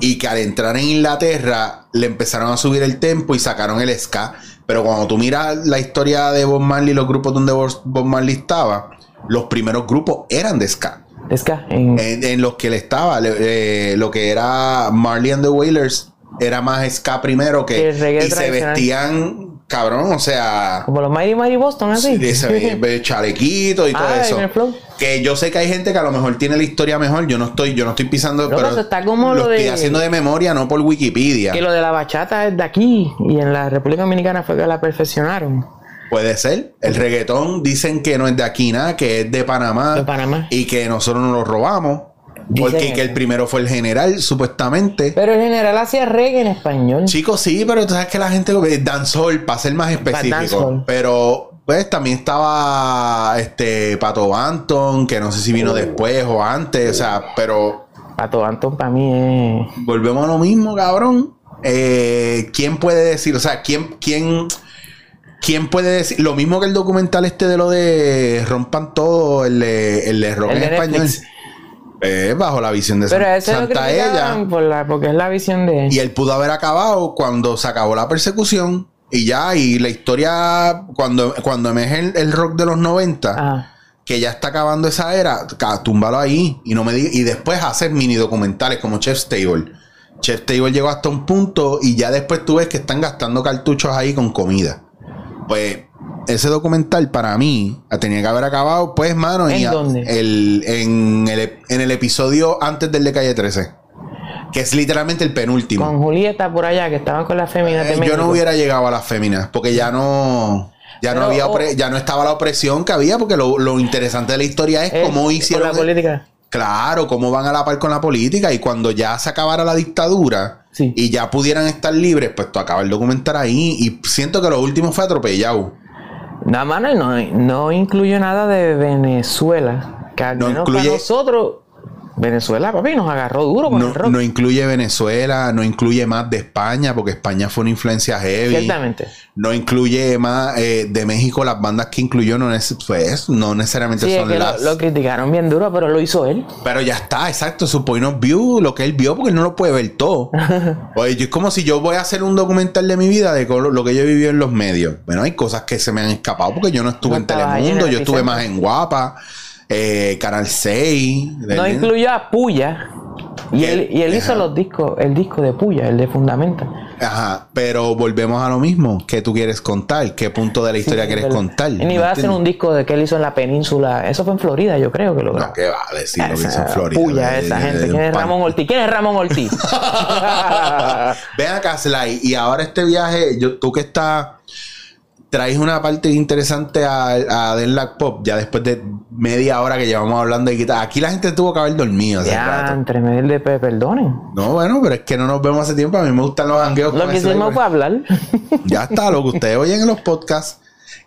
[0.00, 3.98] y que al entrar en Inglaterra le empezaron a subir el tempo y sacaron el
[3.98, 4.34] ska.
[4.66, 8.34] Pero cuando tú miras la historia de Bob Marley, los grupos donde Bob Bob Marley
[8.36, 8.90] estaba,
[9.28, 11.06] los primeros grupos eran de ska.
[11.36, 11.66] Ska.
[11.70, 15.48] En, En, en los que él estaba, le- eh, lo que era Marley and the
[15.50, 17.90] Wailers, era más ska primero que.
[17.90, 20.82] Y se vestían, cabrón, o sea.
[20.86, 22.16] como los Mighty Mighty Boston, así.
[22.18, 24.40] de chalequito y todo Ah, eso.
[24.40, 24.74] el flow.
[24.98, 27.26] Que yo sé que hay gente que a lo mejor tiene la historia mejor.
[27.26, 29.70] Yo no estoy, yo no estoy pisando, pero eso está como lo lo estoy de-
[29.70, 31.52] haciendo de memoria, no por Wikipedia.
[31.52, 34.66] Que lo de la bachata es de aquí y en la República Dominicana fue que
[34.66, 35.66] la perfeccionaron.
[36.10, 36.74] Puede ser.
[36.80, 39.94] El reggaetón dicen que no es de aquí nada, que es de Panamá.
[39.94, 40.48] De Panamá.
[40.50, 42.02] Y que nosotros nos lo robamos.
[42.48, 45.12] Dicen porque que el primero fue el general, supuestamente.
[45.14, 47.04] Pero en general hacía reggae en español.
[47.04, 50.82] Chicos, sí, pero tú sabes que la gente lo ve dancehall, para ser más específico.
[50.84, 56.90] Pero, pues, también estaba este Pato Banton, que no sé si vino después o antes,
[56.90, 57.86] o sea, pero
[58.20, 59.84] Pato Anton para mí es.
[59.86, 61.34] volvemos a lo mismo, cabrón.
[61.62, 63.34] Eh, ¿Quién puede decir?
[63.34, 64.46] O sea, ¿quién, quién,
[65.40, 66.20] quién puede decir?
[66.20, 70.34] Lo mismo que el documental este de lo de rompan todo, el de, el de
[70.34, 71.08] rock El en de español.
[72.02, 74.46] Eh, bajo la visión de Pero San- ese Santa Ella.
[74.48, 75.88] por la, porque es la visión de.
[75.90, 78.88] Y él pudo haber acabado cuando se acabó la persecución.
[79.10, 83.74] Y ya, y la historia, cuando, cuando emerge el, el rock de los 90, Ah,
[84.04, 85.46] que ya está acabando esa era,
[85.84, 86.60] túmbalo ahí.
[86.64, 89.64] Y no me diga- y después hacer mini documentales como Chef's Table.
[90.20, 93.94] Chef's Table llegó hasta un punto y ya después tú ves que están gastando cartuchos
[93.94, 94.82] ahí con comida.
[95.50, 95.78] Pues
[96.28, 100.02] ese documental para mí tenía que haber acabado, pues, mano, ¿En y a- dónde?
[100.06, 103.72] El, en, el, ep- en el episodio antes del de Calle 13.
[104.52, 105.84] Que es literalmente el penúltimo.
[105.84, 108.90] con Julieta por allá, que estaban con las féminas Eh, yo no hubiera llegado a
[108.92, 110.70] las féminas porque ya no
[111.02, 111.58] ya no había oh.
[111.76, 114.92] ya no estaba la opresión que había porque lo, lo interesante de la historia es
[114.92, 116.26] Eh, cómo con hicieron la política.
[116.48, 119.74] claro cómo van a la par con la política y cuando ya se acabara la
[119.74, 120.92] dictadura Sí.
[120.96, 124.60] y ya pudieran estar libres pues tú acabas el documental ahí y siento que lo
[124.60, 125.72] último fue atropellado
[126.46, 130.10] Nada más no, no incluye nada de Venezuela.
[130.16, 131.54] Que al No menos incluye- para nosotros,
[132.20, 134.10] Venezuela, papi, nos agarró duro con no, el rock.
[134.10, 139.06] no incluye Venezuela no incluye más de España porque España fue una influencia heavy Ciertamente.
[139.36, 144.06] no incluye más eh, de México las bandas que incluyó no, neces- pues, no necesariamente
[144.06, 146.44] Sí, es son que lo, las lo criticaron bien duro, pero lo hizo él.
[146.64, 147.66] Pero ya está, exacto.
[147.66, 150.30] Su point of view, lo que él vio, porque él no lo puede ver todo.
[150.96, 153.46] Oye, yo- es como si yo voy a hacer un documental de mi vida de
[153.46, 154.96] lo que yo he vivido en los medios.
[155.06, 157.86] Bueno, hay cosas que se me han escapado porque yo no estuve No en Telemundo,
[157.86, 159.16] el yo estuve más en Guapa,
[159.70, 161.32] eh, Canal 6.
[161.38, 162.90] No incluyó a Puya.
[163.52, 166.68] Y él, y él hizo los discos, el disco de Puya, el de Fundamenta.
[167.00, 169.04] Ajá, pero volvemos a lo mismo.
[169.06, 170.14] ¿Qué tú quieres contar?
[170.14, 171.70] ¿Qué punto de la historia Sí, quieres pero- contar?
[171.72, 174.08] Y ni ¿No va a hacer un disco de que él hizo en la península.
[174.08, 175.48] Eso fue en Florida, yo creo que lo grabó.
[175.48, 177.00] No, ¿qué va a decir lo que hizo en Florida?
[177.02, 177.78] Puya, esa de- gente.
[177.78, 178.66] de ¿Quién es pan- Ramón Ortiz?
[178.68, 179.50] ¿Quién es Ramón Ortiz?
[181.38, 184.28] Ven acá, Sly, y ahora este viaje, yo, tú que estás,
[185.30, 189.86] traes una parte interesante a, a The Lack Pop, ya después de media hora que
[189.86, 190.82] llevamos hablando de guitarra.
[190.82, 194.14] Aquí la gente tuvo que haber dormido ya, entre medio de pe- perdonen.
[194.34, 195.98] No, bueno, pero es que no nos vemos hace tiempo.
[195.98, 197.92] A mí me gustan los hangueos Lo que hicimos fue hablar.
[198.64, 200.58] Ya está, lo que ustedes oyen en los podcasts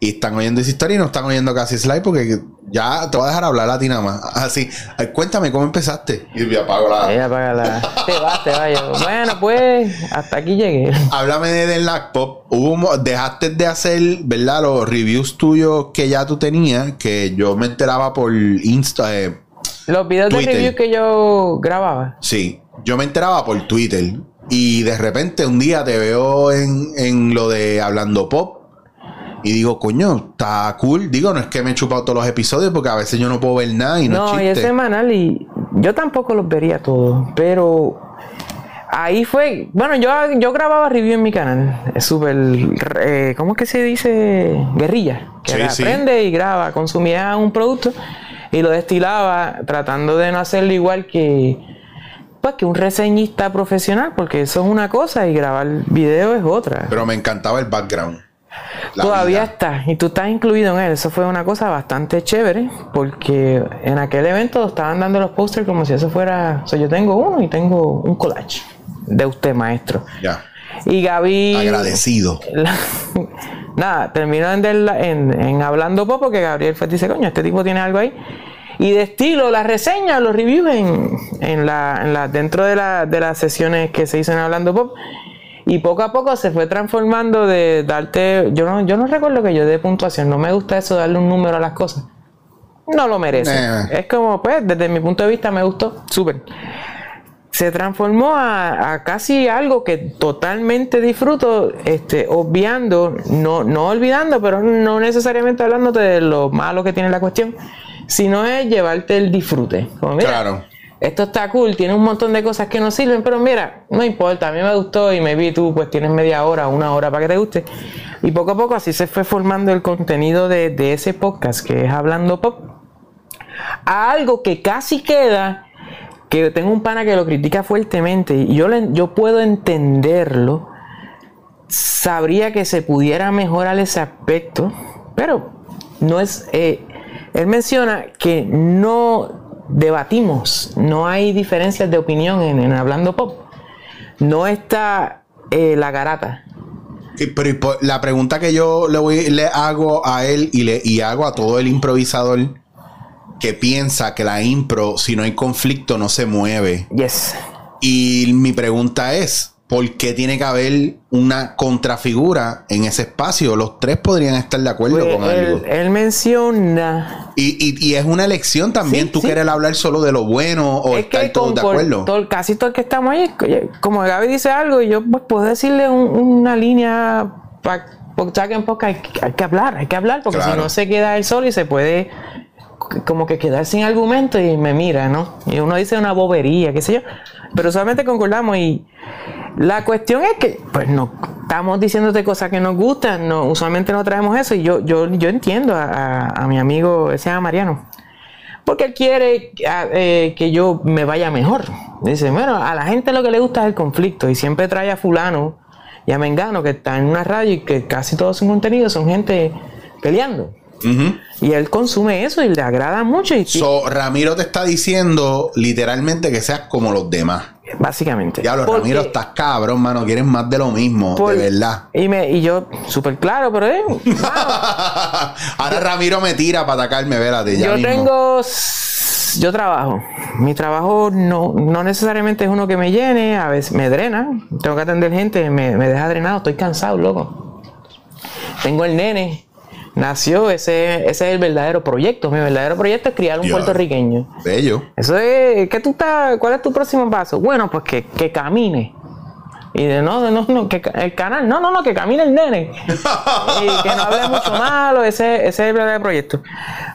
[0.03, 2.39] y están oyendo esa historia y no están oyendo casi Sly porque
[2.71, 4.21] ya te voy a dejar hablar a ti nada más.
[4.33, 6.27] Así, ay, cuéntame cómo empezaste.
[6.35, 7.13] Y me apago la...
[7.13, 7.81] Ella paga la.
[8.05, 8.71] Te vas, te vas.
[8.73, 10.91] Yo, Bueno, pues hasta aquí llegué.
[11.11, 12.45] Háblame de Lack Pop.
[12.49, 14.63] Hubo, dejaste de hacer, ¿verdad?
[14.63, 19.15] Los reviews tuyos que ya tú tenías, que yo me enteraba por Insta.
[19.17, 19.39] eh,
[19.87, 20.53] Los videos Twitter.
[20.53, 22.17] de review que yo grababa.
[22.21, 24.15] sí, yo me enteraba por Twitter.
[24.49, 28.62] Y de repente un día te veo en, en lo de Hablando Pop.
[29.43, 31.11] Y digo, coño, está cool.
[31.11, 33.39] Digo, no es que me he chupado todos los episodios porque a veces yo no
[33.39, 34.67] puedo ver nada y no, No, es y es chiste.
[34.69, 37.99] semanal y yo tampoco los vería todos, pero
[38.89, 42.35] ahí fue, bueno, yo, yo grababa review en mi canal, es súper,
[43.01, 44.65] eh, ¿cómo es que se dice?
[44.75, 45.83] Guerrilla, que Sí, era, sí.
[45.83, 47.91] prende y graba, consumía un producto
[48.51, 51.57] y lo destilaba tratando de no hacerlo igual que,
[52.39, 56.85] pues, que un reseñista profesional, porque eso es una cosa y grabar video es otra.
[56.89, 58.19] Pero me encantaba el background.
[58.95, 59.51] La Todavía vida.
[59.53, 60.91] está, y tú estás incluido en él.
[60.93, 65.85] Eso fue una cosa bastante chévere, porque en aquel evento estaban dando los pósters como
[65.85, 66.61] si eso fuera.
[66.63, 68.61] O sea, yo tengo uno y tengo un collage
[69.07, 70.05] de usted, maestro.
[70.21, 70.43] Ya.
[70.85, 71.55] Y Gaby.
[71.55, 72.39] Agradecido.
[72.53, 72.75] la-
[73.75, 77.79] nada, terminó en, en- en hablando poco porque Gabriel fue dice, coño, este tipo tiene
[77.79, 78.13] algo ahí.
[78.79, 83.05] Y de estilo, las reseñas, los reviews en, en la, en la- dentro de, la-
[83.05, 84.93] de las sesiones que se hizo en Hablando Pop.
[85.65, 88.49] Y poco a poco se fue transformando de darte.
[88.53, 90.29] Yo no, yo no recuerdo que yo dé puntuación.
[90.29, 92.05] No me gusta eso darle un número a las cosas.
[92.87, 93.55] No lo merece.
[93.55, 93.99] Eh.
[93.99, 96.03] Es como, pues, desde mi punto de vista me gustó.
[96.09, 96.43] Súper
[97.53, 104.63] se transformó a, a casi algo que totalmente disfruto, este, obviando, no, no olvidando, pero
[104.63, 107.55] no necesariamente hablándote de lo malo que tiene la cuestión,
[108.07, 109.87] sino es llevarte el disfrute.
[109.99, 110.63] Como, mira, Claro.
[111.03, 114.47] Esto está cool, tiene un montón de cosas que no sirven, pero mira, no importa,
[114.47, 117.23] a mí me gustó y me vi tú, pues tienes media hora, una hora para
[117.23, 117.65] que te guste.
[118.21, 121.85] Y poco a poco así se fue formando el contenido de, de ese podcast que
[121.85, 122.61] es Hablando Pop.
[123.85, 125.67] a algo que casi queda,
[126.29, 130.69] que tengo un pana que lo critica fuertemente y yo, le- yo puedo entenderlo,
[131.67, 134.71] sabría que se pudiera mejorar ese aspecto,
[135.15, 135.51] pero
[135.99, 136.47] no es...
[136.53, 136.85] eh,
[137.33, 143.39] él menciona que no debatimos, no hay diferencias de opinión en, en Hablando Pop.
[144.19, 146.43] No está eh, la garata.
[147.17, 150.81] Y- Pero por- la pregunta que yo le, voy, le hago a él y le
[150.83, 152.55] y hago a todo el improvisador
[153.39, 156.87] que piensa que la impro, si no hay conflicto, no se mueve.
[156.95, 157.35] Yes.
[157.81, 163.55] Y mi pregunta es, ¿por qué tiene que haber una contrafigura en ese espacio?
[163.55, 165.57] Los tres podrían estar de acuerdo Pues, con algo.
[165.57, 169.07] él, él menciona Y, y- y es una elección también.
[169.07, 169.25] Sí, Tú sí.
[169.25, 172.05] quieres hablar solo de lo bueno o es estar que todos de acuerdo.
[172.05, 173.33] todo- casi todo el que estamos ahí,
[173.81, 177.31] como Gaby dice algo, y yo pues, puedo decirle un- una línea
[177.63, 177.85] para
[178.47, 178.95] que en poca, hay,
[179.35, 180.53] que- hablar, hay que hablar, porque Claro.
[180.53, 182.11] si no se queda él solo y se puede
[183.05, 185.35] como que quedar sin argumento y me mira, ¿no?
[185.47, 186.99] Y uno dice una bobería, qué sé yo,
[187.55, 188.85] pero solamente concordamos y
[189.57, 191.11] la cuestión es que, pues no
[191.43, 195.29] estamos diciéndote cosas que nos gustan, no, usualmente no traemos eso y yo, yo, yo
[195.29, 197.85] entiendo a, a- a mi amigo, ese se llama Mariano,
[198.65, 201.65] porque él quiere ah, eh, que yo me vaya mejor.
[202.01, 204.89] Dice, bueno, a la gente lo que le gusta es el conflicto y siempre trae
[204.89, 205.57] a fulano
[206.05, 209.07] y a Mengano que está en una radio y que casi todos sus contenidos son
[209.07, 209.51] gente
[210.01, 210.51] peleando.
[211.41, 216.29] Y él consume eso y le agrada mucho y So, Ramiro te está diciendo literalmente
[216.29, 217.43] que seas como los demás.
[217.79, 218.41] Básicamente.
[218.41, 220.05] Diablo, Porque- Ramiro, estás cabrón, mano.
[220.05, 221.83] Quieres más de lo mismo, por- de verdad.
[221.93, 223.83] Y, me, y yo, súper claro, pero eh,
[225.57, 227.57] Ahora Ramiro me tira para atacarme, vélate.
[227.57, 227.89] Ya yo mismo.
[227.91, 228.41] tengo.
[229.39, 229.99] Yo trabajo.
[230.37, 234.29] Mi trabajo no, no necesariamente es uno que me llene, a veces me drena.
[234.61, 237.61] Tengo que atender gente, me, me deja drenado, estoy cansado, loco.
[238.61, 239.45] Tengo el nene,
[239.95, 242.31] nació, ese, ese es el verdadero proyecto.
[242.31, 244.27] Mi verdadero proyecto es criar un puertorriqueño.
[244.43, 244.83] Bello.
[244.95, 247.39] Eso es, ¿qué tú estás, ¿cuál es tu próximo paso?
[247.39, 248.95] Bueno, pues que, que camine.
[249.75, 252.71] Y de no, no, no, que el canal, no, no, no, que camine el nene.
[252.87, 256.43] y que no hable mucho malo, ese, ese es el verdadero proyecto.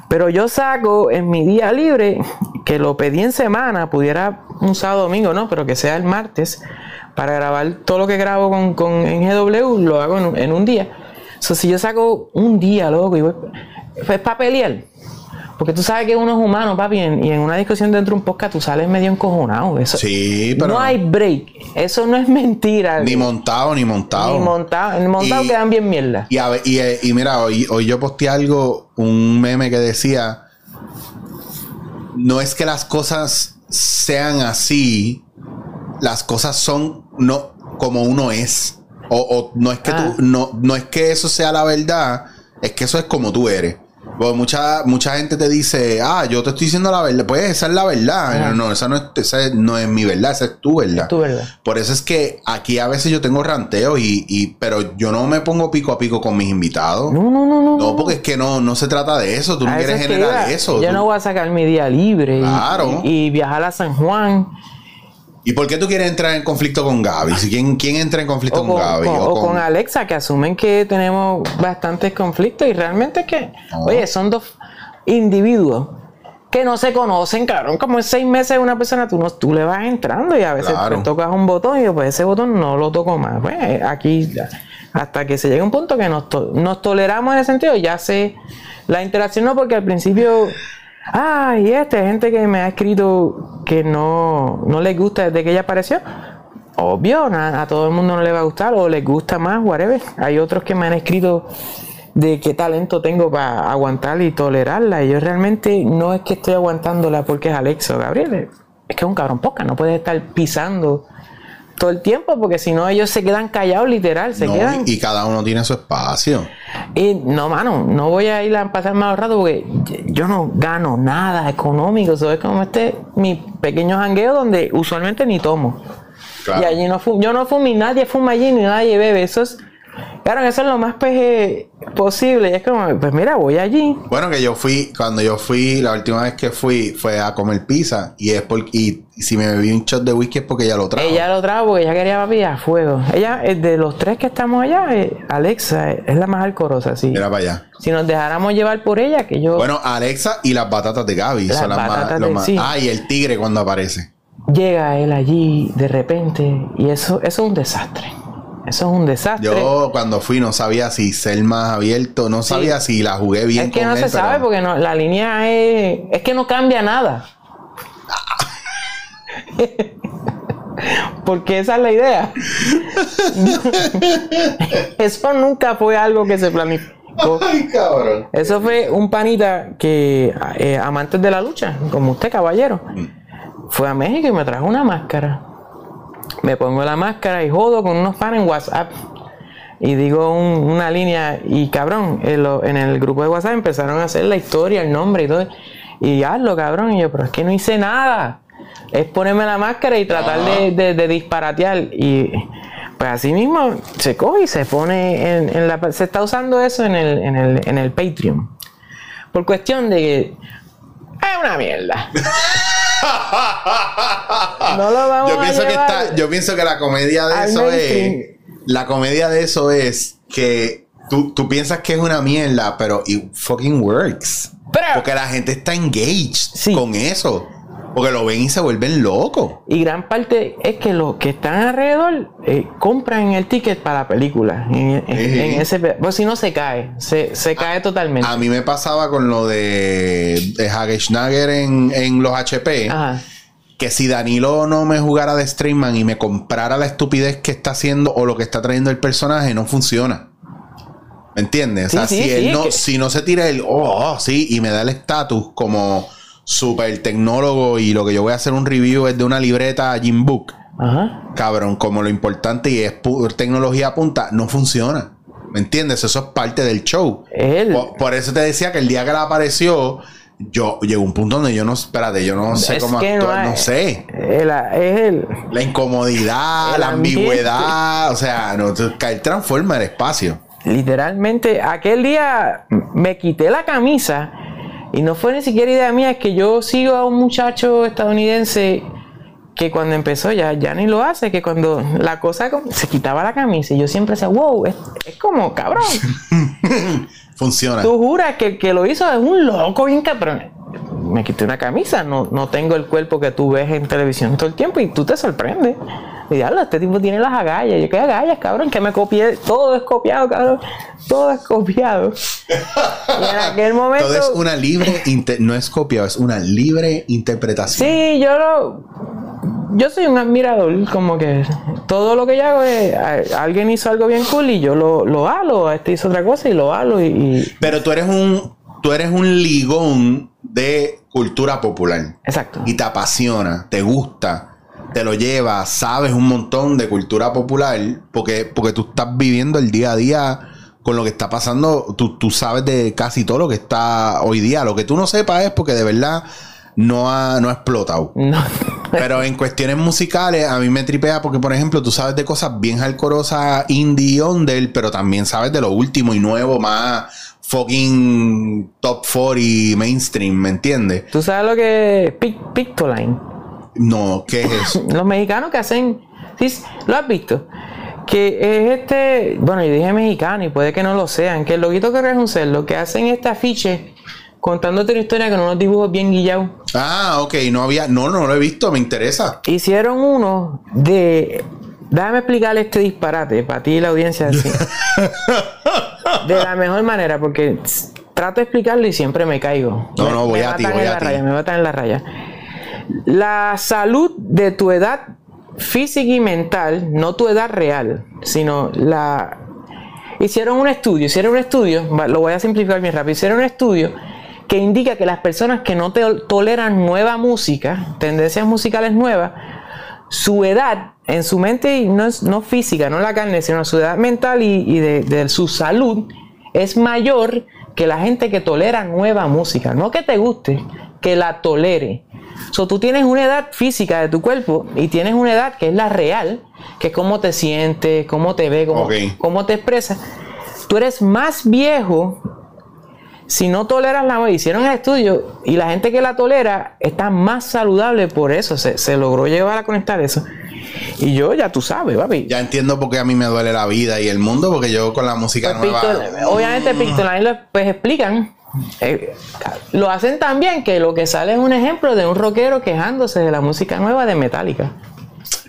[0.08, 2.20] Pero yo saco en mi día libre,
[2.64, 6.62] que lo pedí en semana, pudiera un sábado domingo, no, pero que sea el martes,
[7.16, 9.04] para grabar todo lo que grabo con, con
[9.84, 11.07] lo hago en un día.
[11.40, 13.32] So, si yo saco un día, loco, y voy,
[13.96, 14.84] es para pelear.
[15.58, 18.24] Porque tú sabes que uno es humano, papi, y en una discusión dentro de un
[18.24, 19.76] podcast tú sales medio encojonado.
[19.80, 21.46] Eso, Sí, pero no hay break.
[21.74, 23.00] Eso no es mentira.
[23.00, 24.38] ni montado, ni montado.
[24.38, 25.00] Ni montado.
[25.00, 26.26] Ni montado Y- quedan bien mierda.
[26.30, 30.44] Y, a y, eh, y mira, hoy, hoy yo posteé algo, un meme que decía,
[32.16, 35.24] no es que las cosas sean así,
[36.00, 38.77] las cosas son no como uno es.
[39.10, 40.14] O, o no es que Ah.
[40.16, 42.24] tú, no, no es que eso sea la verdad,
[42.62, 43.76] es que eso es como tú eres.
[44.18, 47.24] Porque mucha, mucha gente te dice, ah, yo te estoy diciendo la verdad.
[47.26, 48.32] Pues esa es la verdad.
[48.42, 48.54] Ajá.
[48.54, 51.08] No, esa no es, esa no es mi verdad, esa es tu verdad.
[51.08, 51.44] Tu verdad.
[51.62, 55.26] Por eso es que aquí a veces yo tengo ranteos y, y- pero yo no
[55.26, 57.12] me pongo pico a pico con mis invitados.
[57.12, 57.76] No, no, no, no.
[57.76, 59.56] No, porque es que no, no se trata de eso.
[59.58, 60.50] Tú no A quieres es generar iba.
[60.50, 60.80] eso.
[60.82, 63.02] Yo Tú- no voy a sacar mi día libre Claro.
[63.04, 64.48] y, y viajar a San Juan
[65.48, 67.32] ¿Y por qué tú quieres entrar en conflicto con Gaby?
[67.48, 69.06] ¿Quién, quién entra en conflicto o con, con, Gaby?
[69.06, 73.26] con- O o con- con Alexa, que asumen que tenemos bastantes conflictos y realmente es
[73.26, 73.84] que, No.
[73.84, 74.58] oye, son dos
[75.06, 75.88] individuos
[76.50, 77.78] que no se conocen, cabrón.
[77.78, 80.72] Como en seis meses una persona, tú, no, tú le vas entrando y a veces
[80.72, 80.98] Claro.
[80.98, 83.40] te tocas un botón y yo, pues ese botón no lo toco más.
[83.40, 84.30] Pues aquí,
[84.92, 87.96] hasta que se llegue un punto que nos, to- nos toleramos en ese sentido, ya
[87.96, 88.36] sé
[88.86, 90.46] la interacción, no, porque al principio.
[91.12, 95.60] Ay, este, gente que me ha escrito que no, no les gusta desde que ella
[95.60, 96.00] apareció.
[96.76, 99.60] Obvio, na- a, todo el mundo no le va a gustar o les gusta más,
[99.64, 100.00] whatever.
[100.18, 101.46] Hay otros que me han escrito
[102.14, 105.02] de qué talento tengo para aguantar y tolerarla.
[105.02, 108.50] Y yo realmente no es que estoy aguantándola porque es Alexa o Gabriel.
[108.86, 111.04] Es que es un cabrón poca, no puedes estar pisando
[111.78, 114.82] todo el tiempo porque si no ellos se quedan callados literal, se No, quedan...
[114.86, 116.46] y, cada uno tiene su espacio.
[116.94, 120.96] Y no, mano, no voy a ir a pasar más rato porque yo no gano
[120.96, 122.12] nada económico.
[122.12, 125.82] Eso es como este mi pequeño jangueo donde usualmente ni tomo.
[126.44, 126.62] Claro.
[126.62, 129.22] Y allí no fumo, yo no fumo y nadie fuma allí ni nadie bebe.
[129.22, 129.58] Eso es,
[130.24, 132.50] claro, eso es lo más peje posible.
[132.50, 133.96] Y es como, pues mira, voy allí.
[134.08, 137.66] Bueno, que yo fui, cuando yo fui, la última vez que fui fue a comer
[137.66, 140.64] pizza y es porque, y, y si me bebí un shot de whisky es porque
[140.64, 141.08] ella lo trajo.
[141.08, 143.00] Ella lo trajo porque ella quería papi a fuego.
[143.14, 146.96] Ella, eh, de los tres que estamos allá, eh, Alexa eh, es la más alcorosa,
[146.96, 147.08] sí.
[147.08, 147.66] Mira para allá.
[147.80, 151.46] Si nos dejáramos llevar por ella, que yo Bueno, Alexa y las batatas de Gaby
[151.46, 152.56] Las son las más, batatas de- más- sí.
[152.60, 154.12] Ah, y el tigre cuando aparece.
[154.52, 158.10] llega él allí de repente y eso, eso es un desastre.
[158.68, 159.46] Eso es un desastre.
[159.50, 163.66] Yo cuando fui no sabía si ser más abierto, no sabía si la jugué bien.
[163.66, 166.00] es que con no él, se sabe pero- porque no, la línea es.
[166.12, 167.24] Es que no cambia nada.
[171.24, 172.32] porque esa es la idea.
[174.98, 177.38] Eso nunca fue algo que se planificó.
[177.42, 178.28] Ay, cabrón.
[178.32, 182.80] Eso fue un panita que, eh, amantes de la lucha, como usted, caballero,
[183.70, 185.42] fue a México y me trajo una máscara.
[186.42, 188.90] Me pongo la máscara y jodo con unos fans en WhatsApp.
[189.80, 194.24] Y digo un- una línea, y cabrón, en, el grupo de WhatsApp empezaron a hacer
[194.24, 195.46] la historia, el nombre y todo.
[196.00, 196.92] Y hazlo, cabrón.
[196.94, 198.40] Y yo, pero es que no hice nada.
[198.92, 201.78] Es ponerme la máscara y tratar de, disparatear.
[201.92, 202.32] Y
[202.96, 205.92] pues así mismo se coge y se pone en, la.
[205.92, 208.48] Se está usando eso en el, en el, en el Patreon.
[209.32, 210.20] Por cuestión de que.
[211.20, 212.10] Es una mierda.
[214.76, 217.34] No lo vamos yo a pienso que llevar está, yo pienso que la comedia de
[217.34, 218.20] al eso mainstream.
[218.20, 218.26] es.
[218.66, 223.30] La comedia de eso es que tú, tú piensas que es una mierda, pero it
[223.34, 224.50] fucking works.
[224.72, 226.74] Pero- Porque la gente está engaged Sí.
[226.74, 227.48] con eso.
[227.98, 229.54] Porque lo ven y se vuelven locos.
[229.68, 234.08] Y gran parte es que los que están alrededor eh, compran el ticket para la
[234.08, 234.68] película.
[234.70, 235.40] En, en- Sí.
[235.40, 238.28] en ese, pues si no se cae, se, se cae totalmente.
[238.28, 242.88] A mí me pasaba con lo de, de Hageschnagger en, en los HP.
[242.88, 243.20] Ajá.
[243.78, 247.70] que si Danilo no me jugara de Streamman y me comprara la estupidez que está
[247.72, 250.30] haciendo o lo que está trayendo el personaje, no funciona.
[251.36, 251.86] ¿Me entiendes?
[251.86, 253.66] O sea, sí, si, sí, él no, que- si no se tira el, oh,
[254.14, 256.08] oh, sí, y me da el estatus como
[256.50, 259.98] super tecnólogo y lo que yo voy a hacer un review es de una libreta
[260.00, 261.24] Jim Book, Ajá.
[261.36, 262.94] cabrón, como lo importante y es
[263.36, 265.12] tecnología punta, no funciona.
[265.52, 266.04] ¿Me entiendes?
[266.04, 267.24] Eso es parte del show.
[267.32, 267.72] Él.
[267.72, 269.98] Por, por eso te decía que el día que la apareció,
[270.38, 273.46] yo llegó un punto donde yo no, espérate, yo no sé Es cómo no actuar,
[273.46, 274.06] no, sé.
[274.18, 275.28] el- es el.
[275.52, 280.38] La incomodidad, El la ambigüedad, o sea, no, él transforma el espacio.
[280.64, 284.32] Literalmente, aquel día me quité la camisa
[284.92, 288.82] y no fue ni siquiera idea mía, es que yo sigo a un muchacho estadounidense
[289.54, 293.34] que cuando empezó ya, ya ni lo hace, que cuando la cosa se quitaba la
[293.34, 295.82] camisa y yo siempre decía, wow, es, es como cabrón.
[297.34, 297.82] Funciona.
[297.82, 300.52] Tú juras que el que lo hizo es un loco bien cabrón.
[301.02, 304.48] Me quité una camisa, no, no tengo el cuerpo que tú ves en televisión todo
[304.48, 305.76] el tiempo y tú te sorprendes.
[306.30, 307.80] Y este tipo tiene las agallas.
[307.80, 308.70] Yo, ¿qué agallas, cabrón?
[308.70, 309.36] Que me copié.
[309.38, 310.60] Todo es copiado, cabrón.
[311.08, 312.12] Todo es copiado.
[312.48, 314.06] Y en aquel momento.
[314.08, 315.02] Todo es una libre,
[315.38, 317.88] no es copiado, es una libre interpretación.
[317.88, 318.84] Sí, yo lo.
[319.72, 321.44] Yo soy un admirador, como que
[321.86, 322.94] todo lo que yo hago es.
[322.94, 325.70] a- Alguien hizo algo bien cool y yo lo, lo halo.
[325.70, 327.00] Este hizo otra cosa y lo halo.
[327.00, 332.16] Y, y- Pero tú eres un, tú eres un ligón de cultura popular.
[332.24, 332.60] Exacto.
[332.66, 334.47] Y te apasiona, te gusta,
[334.92, 337.78] te lo llevas, sabes un montón de cultura popular,
[338.10, 340.40] porque, porque tú estás viviendo el día a día
[340.82, 344.40] con lo que está pasando, tú, tú sabes de casi todo lo que está hoy
[344.40, 344.64] día.
[344.64, 346.24] Lo que tú no sepas es porque de verdad
[346.76, 348.12] no ha, no ha explotado.
[348.88, 348.98] No.
[348.98, 352.58] Pero en cuestiones musicales, a mí me tripea porque, por ejemplo, tú sabes de cosas
[352.58, 359.04] bien hardcoreosas indie under, pero también sabes de lo último y nuevo, más fucking top
[359.06, 361.04] 40 mainstream, ¿me entiendes?
[361.10, 362.16] ¿Tú sabes lo que
[362.54, 363.37] Pictoline?
[363.78, 364.84] No, ¿qué es eso?
[364.92, 366.00] Los mexicanos que hacen.
[366.38, 366.52] ¿sí?
[366.86, 367.46] ¿Lo has visto?
[368.06, 369.36] Que es este.
[369.40, 371.44] Bueno, yo dije mexicano y puede que no lo sean.
[371.44, 373.94] Que el loguito que es un cerdo, que hacen este afiche
[374.40, 376.48] contándote una historia con unos dibujos bien guillados.
[376.74, 379.40] Ah, ok, no había, no, no lo he visto, me interesa.
[379.46, 381.44] Hicieron uno de.
[381.90, 384.48] Déjame explicarle este disparate para ti y la audiencia así.
[386.28, 387.58] de la mejor manera, porque
[388.14, 389.90] trato de explicarlo y siempre me caigo.
[389.96, 391.04] No, Me- no, voy me a ti, voy en a la ti.
[391.06, 392.02] raya, me matan en la raya.
[393.04, 395.00] La salud de tu edad
[395.56, 399.38] física y mental, no tu edad real, sino la.
[400.20, 403.92] Hicieron un estudio, hicieron un estudio, lo voy a simplificar bien rápido, hicieron un estudio
[404.48, 409.32] que indica que las personas que no toleran nueva música, tendencias musicales nuevas,
[410.08, 414.42] su edad en su mente, no no física, no la carne, sino su edad mental
[414.42, 416.08] y, de su salud
[416.54, 419.74] es mayor que la gente que tolera nueva música.
[419.74, 420.64] No que te guste,
[421.00, 422.04] que la tolere.
[422.52, 425.74] So, tú tienes una edad física de tu cuerpo y tienes una edad que es
[425.74, 426.42] la real,
[426.78, 429.98] que es cómo te sientes, cómo te ves, cómo, cómo te expresas.
[430.68, 432.22] Tú eres más viejo
[433.26, 437.44] si no toleras la hicieron el estudio y la gente que la tolera está más
[437.44, 438.56] saludable por eso.
[438.56, 440.24] Se, se logró llevar a conectar eso.
[440.98, 442.26] Y yo, ya tú sabes, papi.
[442.28, 444.92] Ya entiendo por qué a mí me duele la vida y el mundo, porque yo
[444.94, 445.82] con la música Pues nueva.
[445.82, 448.34] Pictol- obviamente Pictoline lo pues, explican.
[448.80, 449.14] Eh,
[449.72, 453.20] lo hacen tan bien que lo que sale es un ejemplo de un rockero quejándose
[453.20, 454.72] de la música nueva de Metallica.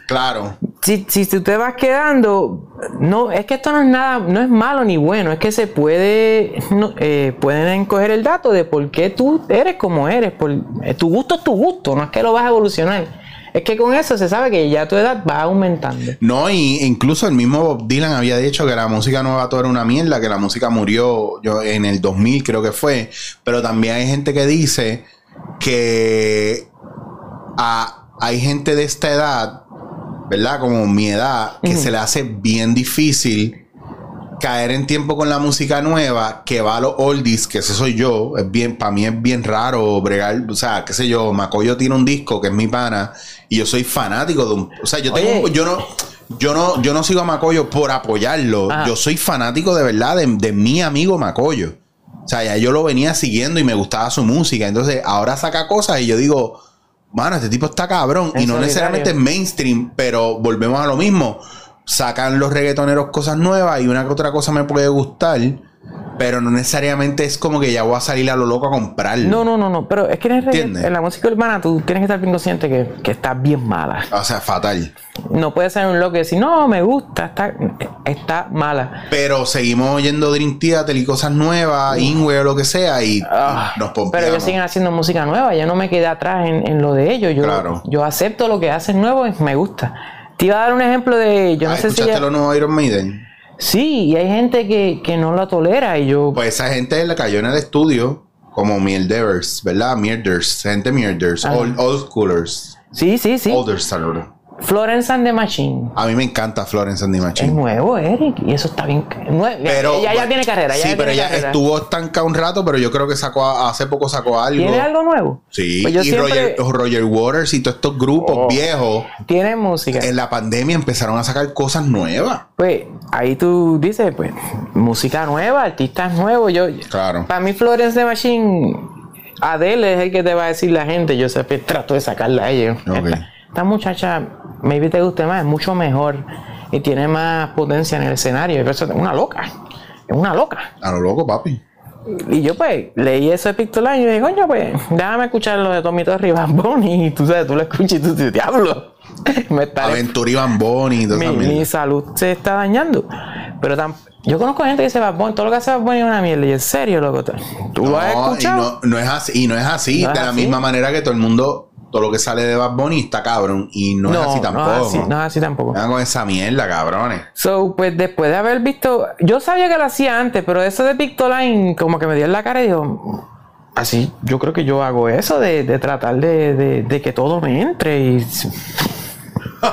[0.08, 0.56] Claro.
[0.82, 2.68] Si, si tú te vas quedando,
[3.00, 5.68] no, es que esto no es nada, no es malo ni bueno, es que se
[5.68, 10.52] puede, no, eh, pueden coger el dato de por qué tú eres como eres, por,
[10.82, 13.06] eh, tu gusto es tu gusto, no es que lo vas a evolucionar.
[13.54, 16.12] Es que con eso se sabe que ya tu edad va aumentando.
[16.20, 19.70] No, y incluso el mismo Bob Dylan había dicho que la música nueva todo era
[19.70, 23.10] una mierda, que la música murió yo en el 2000 creo que fue,
[23.44, 25.06] pero también hay gente que dice
[25.60, 26.68] que
[27.58, 29.64] a- hay gente de esta edad,
[30.30, 30.60] ¿verdad?
[30.60, 33.66] Como mi edad, que se le hace bien difícil
[34.42, 37.96] caer en tiempo con la música nueva, que va a los oldies, que ese soy
[37.96, 41.76] yo, es bien, para mí es bien raro bregar, o sea, qué sé yo, Macoyo
[41.76, 43.12] tiene un disco que es mi pana,
[43.50, 45.54] y yo soy fanático de un, o sea, yo tengo, Oye.
[45.54, 45.86] yo no,
[46.38, 48.88] yo no, yo no sigo a Macoyo por apoyarlo, Ajá.
[48.88, 51.74] yo soy fanático de verdad de, de mi amigo Macoyo.
[52.24, 54.68] O sea, ya yo lo venía siguiendo y me gustaba su música.
[54.68, 56.62] Entonces, ahora saca cosas y yo digo,
[57.12, 58.28] mano, este tipo está cabrón.
[58.28, 58.60] Y no solitario.
[58.62, 61.40] necesariamente es mainstream, pero volvemos a lo mismo.
[61.86, 65.42] Sacan los reggaetoneros cosas nuevas y una que otra cosa me puede gustar,
[66.20, 69.28] pero no necesariamente es como que ya voy a salir a lo loco a comprarlo.
[69.30, 72.06] No, no, no, no, pero es que en, en la música urbana tú tienes que
[72.06, 74.06] estar bien consciente que, que está bien mala.
[74.12, 74.94] O sea, fatal.
[75.32, 77.54] No puedes ser un loco y decir, no, me gusta, está,
[78.06, 79.06] está mala.
[79.10, 83.74] Pero seguimos oyendo Dream Theater y cosas nuevas, Ingwe o lo que sea, y Ah,
[83.78, 84.12] nos pompeamos.
[84.12, 87.12] pero ellos siguen haciendo música nueva, yo no me quedé atrás en, en lo de
[87.14, 87.34] ellos.
[87.36, 87.82] Yo, Claro.
[87.86, 89.94] yo acepto lo que hacen nuevo y me gusta.
[90.38, 91.88] Te iba a dar un ejemplo de, yo no Ah, sé si...
[92.02, 93.28] ¿Escuchaste ya- los nuevos Iron Maiden?
[93.60, 96.32] Sí, y hay gente que, que no lo tolera y yo...
[96.34, 99.98] Pues esa gente le cayó en el estudio como mierders, ¿verdad?
[99.98, 103.52] Mierders, gente mierders, old, old schoolers, sí, sí, sí.
[103.54, 103.78] older.
[104.62, 105.90] Florence and the Machine.
[105.96, 107.54] A mí me encanta Florence and the Es Machine.
[107.54, 109.06] nuevo, Eric, y eso está bien...
[109.30, 111.48] nue- Pero ella ya tiene carrera, Sí, pero ella carrera.
[111.48, 114.62] estuvo estancada un rato, pero yo creo que sacó hace poco sacó algo.
[114.62, 115.42] ¿Tiene algo nuevo?
[115.50, 118.48] Sí, Pues yo y siempre- Roger, Roger Waters y todos estos grupos Oh.
[118.48, 120.00] viejos Tiene música.
[120.00, 122.42] en la pandemia empezaron a sacar cosas nuevas.
[122.56, 124.32] Pues ahí tú dices, pues,
[124.74, 126.52] música nueva, artistas nuevos.
[126.54, 127.26] Yo, Claro.
[127.28, 128.78] Para mí, Florence the Machine,
[129.42, 131.18] Adele es el que te va a decir la gente.
[131.18, 132.78] Yo sé, pues, trato de sacarla a ellos.
[132.88, 133.10] Ok.
[133.50, 134.22] Esta, muchacha,
[134.62, 136.24] maybe te guste más, es mucho mejor
[136.72, 138.58] y tiene más potencia en el escenario.
[138.58, 139.44] Pero eso es una loca.
[140.08, 140.58] Es una loca.
[140.82, 141.62] A lo loco, papi.
[142.30, 145.82] Y yo, pues, leí eso de Pictoline y dije, coño, pues, déjame escuchar lo de
[145.82, 146.34] Tommy Torres
[146.82, 147.06] y.
[147.06, 148.96] Y tú sabes, tú lo escuchas y tú dices, diablo.
[149.50, 153.08] Me está Aventura y Bamboni y mi, salud se está dañando.
[153.62, 153.94] Pero tam-
[154.24, 156.22] yo conozco gente que dice Bad Bunny, todo lo que hace Bad Bunny es una
[156.22, 156.46] mierda.
[156.46, 157.24] Y en serio, loco.
[157.74, 160.04] ¿Tú lo has No, y no, no es así, y no es así.
[160.04, 160.42] No es de la así.
[160.42, 163.70] misma manera que todo el mundo, todo lo que sale de Bad Bunny está cabrón.
[163.72, 164.68] Y no, es así tampoco.
[164.68, 165.74] No es así, no es así tampoco.
[165.74, 167.22] Vengan con esa mierda, cabrones.
[167.34, 170.96] So, pues después de haber visto, yo sabía que lo hacía antes, pero eso de
[170.96, 173.28] Pictoline como que me dio en la cara y digo,
[173.76, 177.40] así, yo creo que yo hago eso de, de tratar de, de- de que todo
[177.42, 178.26] me entre y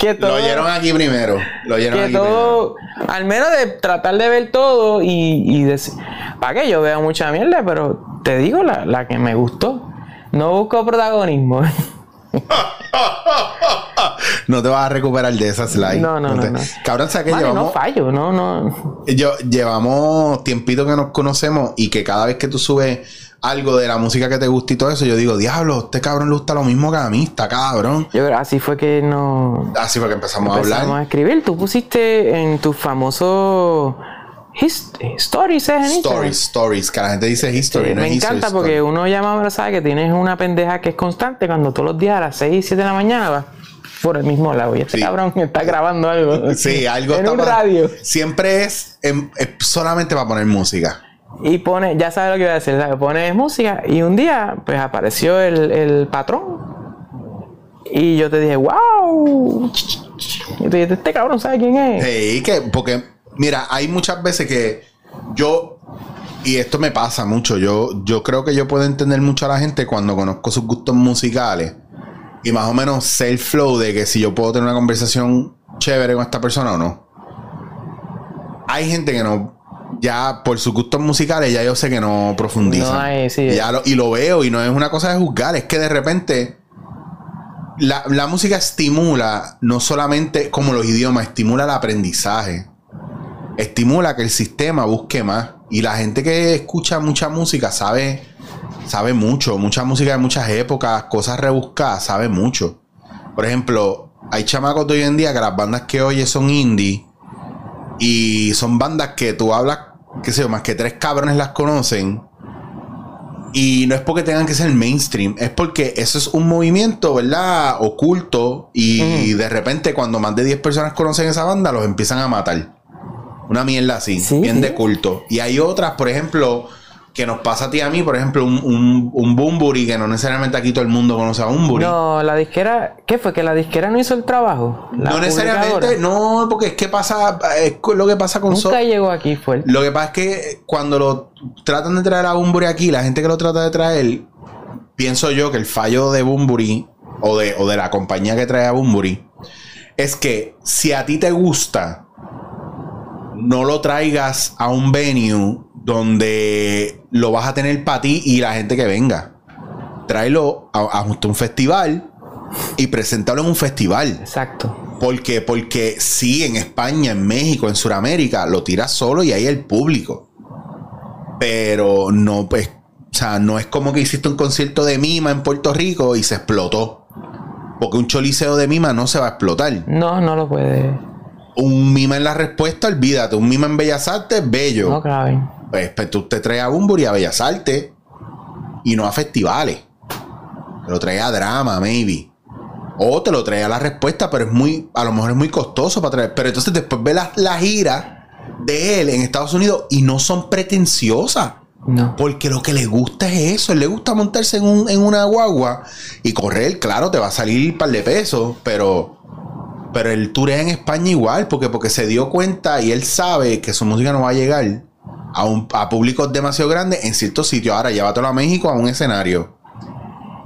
[0.00, 1.36] que todo, Lo oyeron aquí primero.
[1.64, 2.32] Lo oyeron que aquí primero.
[2.34, 2.76] todo,
[3.08, 5.08] al menos de tratar de ver todo y,
[5.46, 5.94] y decir,
[6.40, 9.86] para que yo veo mucha mierda, pero te digo la, la que me gustó.
[10.32, 11.62] No busco protagonismo.
[14.46, 16.00] No te vas a recuperar de esa slide.
[16.00, 16.58] No, no, no, te- no.
[16.84, 17.72] Cabrón, ¿sabes que Mano, no llevamos?
[17.74, 19.04] fallo, no, no.
[19.06, 23.88] yo, llevamos tiempito que nos conocemos y que cada vez que tú subes algo de
[23.88, 26.52] la música que te gusta y todo eso, yo digo, diablo, este cabrón le gusta
[26.54, 28.06] lo mismo que a mí, está cabrón.
[28.12, 31.02] Yo creo así fue que no Así fue que empezamos, a empezamos a hablar.
[31.04, 31.42] escribir.
[31.44, 33.96] Tú pusiste en tu famoso
[34.60, 35.76] his- stories ¿eh?
[35.76, 36.12] en Instagram.
[36.26, 38.62] Stories, stories, que la gente dice history, Sí, no me es history, encanta story.
[38.68, 41.98] porque uno llama ahora sabe que tienes una pendeja que es constante cuando todos los
[41.98, 43.44] días a las 6, 7 de la mañana vas
[44.02, 45.02] por el mismo lado y este Sí.
[45.02, 46.54] cabrón está grabando algo.
[46.54, 47.90] Sí, algo en está un radio.
[48.02, 51.02] Siempre es, em, es solamente para poner música.
[51.42, 54.78] Y pone, ya sabes lo que iba a decir, pone música y un día pues
[54.78, 56.70] apareció el, el patrón
[57.90, 59.72] y yo te dije, wow.
[60.60, 62.04] Y te dije, este cabrón sabe quién es.
[62.04, 63.02] Sí, que, porque,
[63.36, 64.84] mira, hay muchas veces que
[65.34, 65.78] yo,
[66.44, 69.58] y esto me pasa mucho, yo, yo creo que yo puedo entender mucho a la
[69.58, 71.74] gente cuando conozco sus gustos musicales
[72.44, 75.56] y más o menos sé el flow de que si yo puedo tener una conversación
[75.78, 77.10] chévere con esta persona o no.
[78.68, 79.59] Hay gente que no,
[80.00, 82.92] ya por sus gustos musicales, ya yo sé que no profundizan.
[82.94, 83.48] No hay, sí.
[83.50, 85.88] Ya lo- y lo veo, y no es una cosa de juzgar, es que de
[85.88, 86.58] repente
[87.78, 92.66] la, la música estimula no solamente como los idiomas, estimula el aprendizaje.
[93.56, 95.50] Estimula que el sistema busque más.
[95.70, 98.22] Y la gente que escucha mucha música sabe,
[98.86, 99.56] sabe mucho.
[99.58, 102.80] Mucha música de muchas épocas, cosas rebuscadas, sabe mucho.
[103.34, 107.06] Por ejemplo, hay chamacos de hoy en día que las bandas que oye son indie.
[108.00, 109.78] Y son bandas que tú hablas,
[110.24, 112.22] qué sé yo, más que tres cabrones las conocen.
[113.52, 117.76] Y no es porque tengan que ser mainstream, es porque eso es un movimiento, ¿verdad?
[117.80, 118.70] Oculto.
[118.72, 122.74] Y de repente, cuando más de 10 personas conocen esa banda, los empiezan a matar.
[123.48, 125.24] Una mierda así, Sí, bien de culto.
[125.28, 126.68] Y hay otras, por ejemplo,
[127.12, 129.98] que nos pasa a ti y a mí, por ejemplo, un, un, un Bunbury, que
[129.98, 131.84] no necesariamente aquí todo el mundo conoce a Bunbury.
[131.84, 133.32] No, la disquera, ¿qué fue?
[133.32, 134.88] ¿Que la disquera no hizo el trabajo?
[134.92, 139.10] No necesariamente, no, porque es que pasa, es lo que pasa con Nunca So- llegó
[139.10, 139.62] aquí, fue.
[139.66, 141.32] Lo que pasa es que cuando lo
[141.64, 144.22] tratan de traer a Bumburi aquí, la gente que lo trata de traer,
[144.94, 146.86] pienso yo que el fallo de Bumburi
[147.22, 149.26] o de, o de la compañía que trae a Bumburi
[149.96, 152.06] es que si a ti te gusta,
[153.36, 158.54] no lo traigas a un venue donde lo vas a tener para ti y la
[158.54, 159.32] gente que venga.
[160.06, 162.10] Tráelo a, un festival
[162.76, 164.18] y preséntalo en un festival.
[164.20, 164.96] Exacto.
[165.00, 165.40] ¿Por qué?
[165.40, 170.28] Porque sí, en España, en México, en Sudamérica, lo tiras solo y ahí el público.
[171.38, 175.42] Pero no, pues, o sea, no es como que hiciste un concierto de Mima en
[175.42, 177.06] Puerto Rico y se explotó.
[177.80, 179.84] Porque un choliseo de Mima no se va a explotar.
[179.86, 180.98] No, no lo puede.
[181.56, 183.36] Un Mima en la respuesta, olvídate.
[183.36, 184.90] Un Mima en Bellas Artes, bello.
[184.90, 185.59] No caben.
[185.70, 187.90] Pues, pues tú te traes a Bumburi a Bellas Artes
[188.84, 189.78] y no a festivales.
[190.84, 192.30] Te lo traes a drama, maybe.
[192.98, 195.48] O te lo traes a la respuesta, pero es muy, a lo mejor es muy
[195.48, 196.34] costoso para traer.
[196.34, 198.28] Pero entonces después ve la, la gira
[198.64, 201.54] de él en Estados Unidos y no son pretenciosas.
[201.86, 202.14] No.
[202.16, 203.72] Porque lo que le gusta es eso.
[203.72, 205.84] Él le gusta montarse en, un- en una guagua
[206.22, 206.78] y correr.
[206.78, 209.16] Claro, te va a salir un par de pesos, pero.
[209.92, 213.60] Pero el tour es en España igual, porque, porque se dio cuenta y él sabe
[213.60, 214.84] que su música no va a llegar
[215.34, 217.74] a, un, a públicos demasiado grandes en ciertos sitios.
[217.76, 219.58] Ahora, llévatelo a México a un escenario.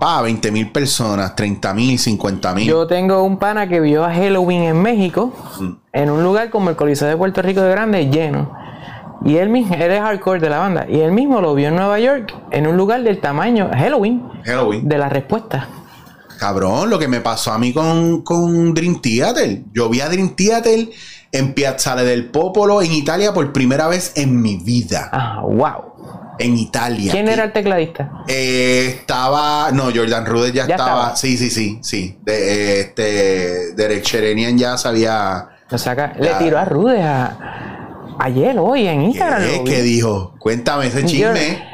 [0.00, 2.66] Pa, 20 mil personas, 30 mil, 50 mil.
[2.68, 5.70] Yo tengo un pana que vio a Halloween en México, Mm.
[5.92, 8.52] en un lugar como el Coliseo de Puerto Rico de Grande, lleno.
[9.24, 11.76] Y él mismo, él es hardcore de la banda, y él mismo lo vio en
[11.76, 14.86] Nueva York, en un lugar del tamaño Halloween, Halloween.
[14.86, 15.66] de la respuesta.
[16.38, 19.62] Cabrón, lo que me pasó a mí con, con Dream Theater.
[19.72, 20.88] Yo vi a Dream Theater
[21.34, 25.10] en Piazzale del Popolo en Italia por primera vez en mi vida.
[25.12, 26.36] Ah, wow.
[26.38, 27.10] En Italia.
[27.10, 28.10] ¿Quién era el tecladista?
[28.28, 29.70] Eh, estaba.
[29.72, 30.90] No, Jordan Rudess ya, Ya estaba.
[30.90, 31.16] estaba.
[31.16, 32.18] Sí, sí, sí, sí.
[32.22, 33.74] De, este.
[33.74, 35.48] Derek Cherenian ya sabía.
[35.70, 39.42] O sea, que le tiró a Rude a, ayer, hoy, en Instagram.
[39.42, 39.70] ¿Qué, lo vi.
[39.70, 40.34] ¿Qué dijo?
[40.38, 41.73] Cuéntame ese chisme.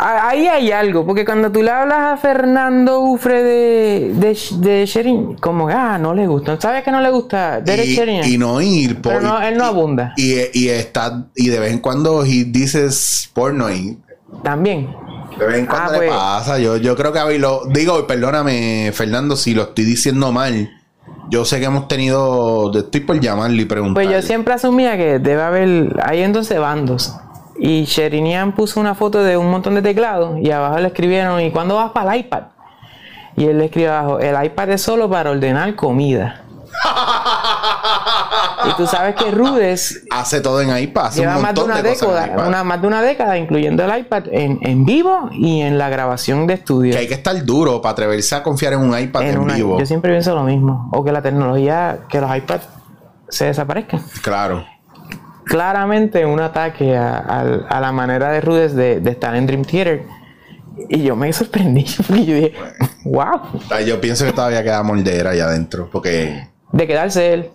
[0.00, 5.34] Ahí hay algo, porque cuando tú le hablas a Fernando Ufre de, de, de Sherin,
[5.38, 6.60] como, ah, no le gusta.
[6.60, 8.28] ¿Sabes que no le gusta Derek y, Sheridan?
[8.30, 9.02] y no ir.
[9.02, 10.12] Pero no, él no y- abunda.
[10.16, 11.26] Y, y está.
[11.34, 13.98] Y de vez en cuando dices porno y
[14.44, 14.88] También.
[15.36, 16.10] De vez en cuando Ah, le pues.
[16.10, 16.58] pasa.
[16.60, 20.70] Yo, yo creo que a lo digo, perdóname, Fernando, si lo estoy diciendo mal.
[21.30, 22.70] Yo sé que hemos tenido.
[22.72, 24.08] Estoy por llamarle y preguntarle.
[24.08, 27.14] Pues yo siempre asumía que debe haber, hay entonces bandos.
[27.60, 31.50] Y Sherinian puso una foto de un montón de teclados y abajo le escribieron, ¿y
[31.50, 32.42] cuándo vas para el iPad?
[33.36, 36.42] Y él le escribe abajo, el iPad es solo para ordenar comida.
[38.68, 41.06] y tú sabes que Rudes Hace todo en iPad.
[41.06, 43.98] Hace lleva un más de una de década, una, más de una década, incluyendo el
[44.00, 46.92] iPad en, en vivo y en la grabación de estudio.
[46.92, 49.54] Que hay que estar duro para atreverse a confiar en un iPad en, En una-
[49.54, 49.78] vivo.
[49.78, 50.88] yo siempre pienso lo mismo.
[50.92, 52.68] O que la tecnología, que los iPads
[53.28, 54.00] se desaparezcan.
[54.22, 54.64] Claro.
[55.48, 59.64] Claramente un ataque a, a- a la manera de Rudes de, de estar en Dream
[59.64, 60.04] Theater.
[60.88, 61.84] Y yo me sorprendí.
[62.06, 62.54] Porque yo dije,
[63.04, 63.40] wow,
[63.70, 65.88] Ay, Yo pienso que todavía queda moldera allá adentro.
[65.90, 66.46] Porque.
[66.72, 67.50] de quedarse él.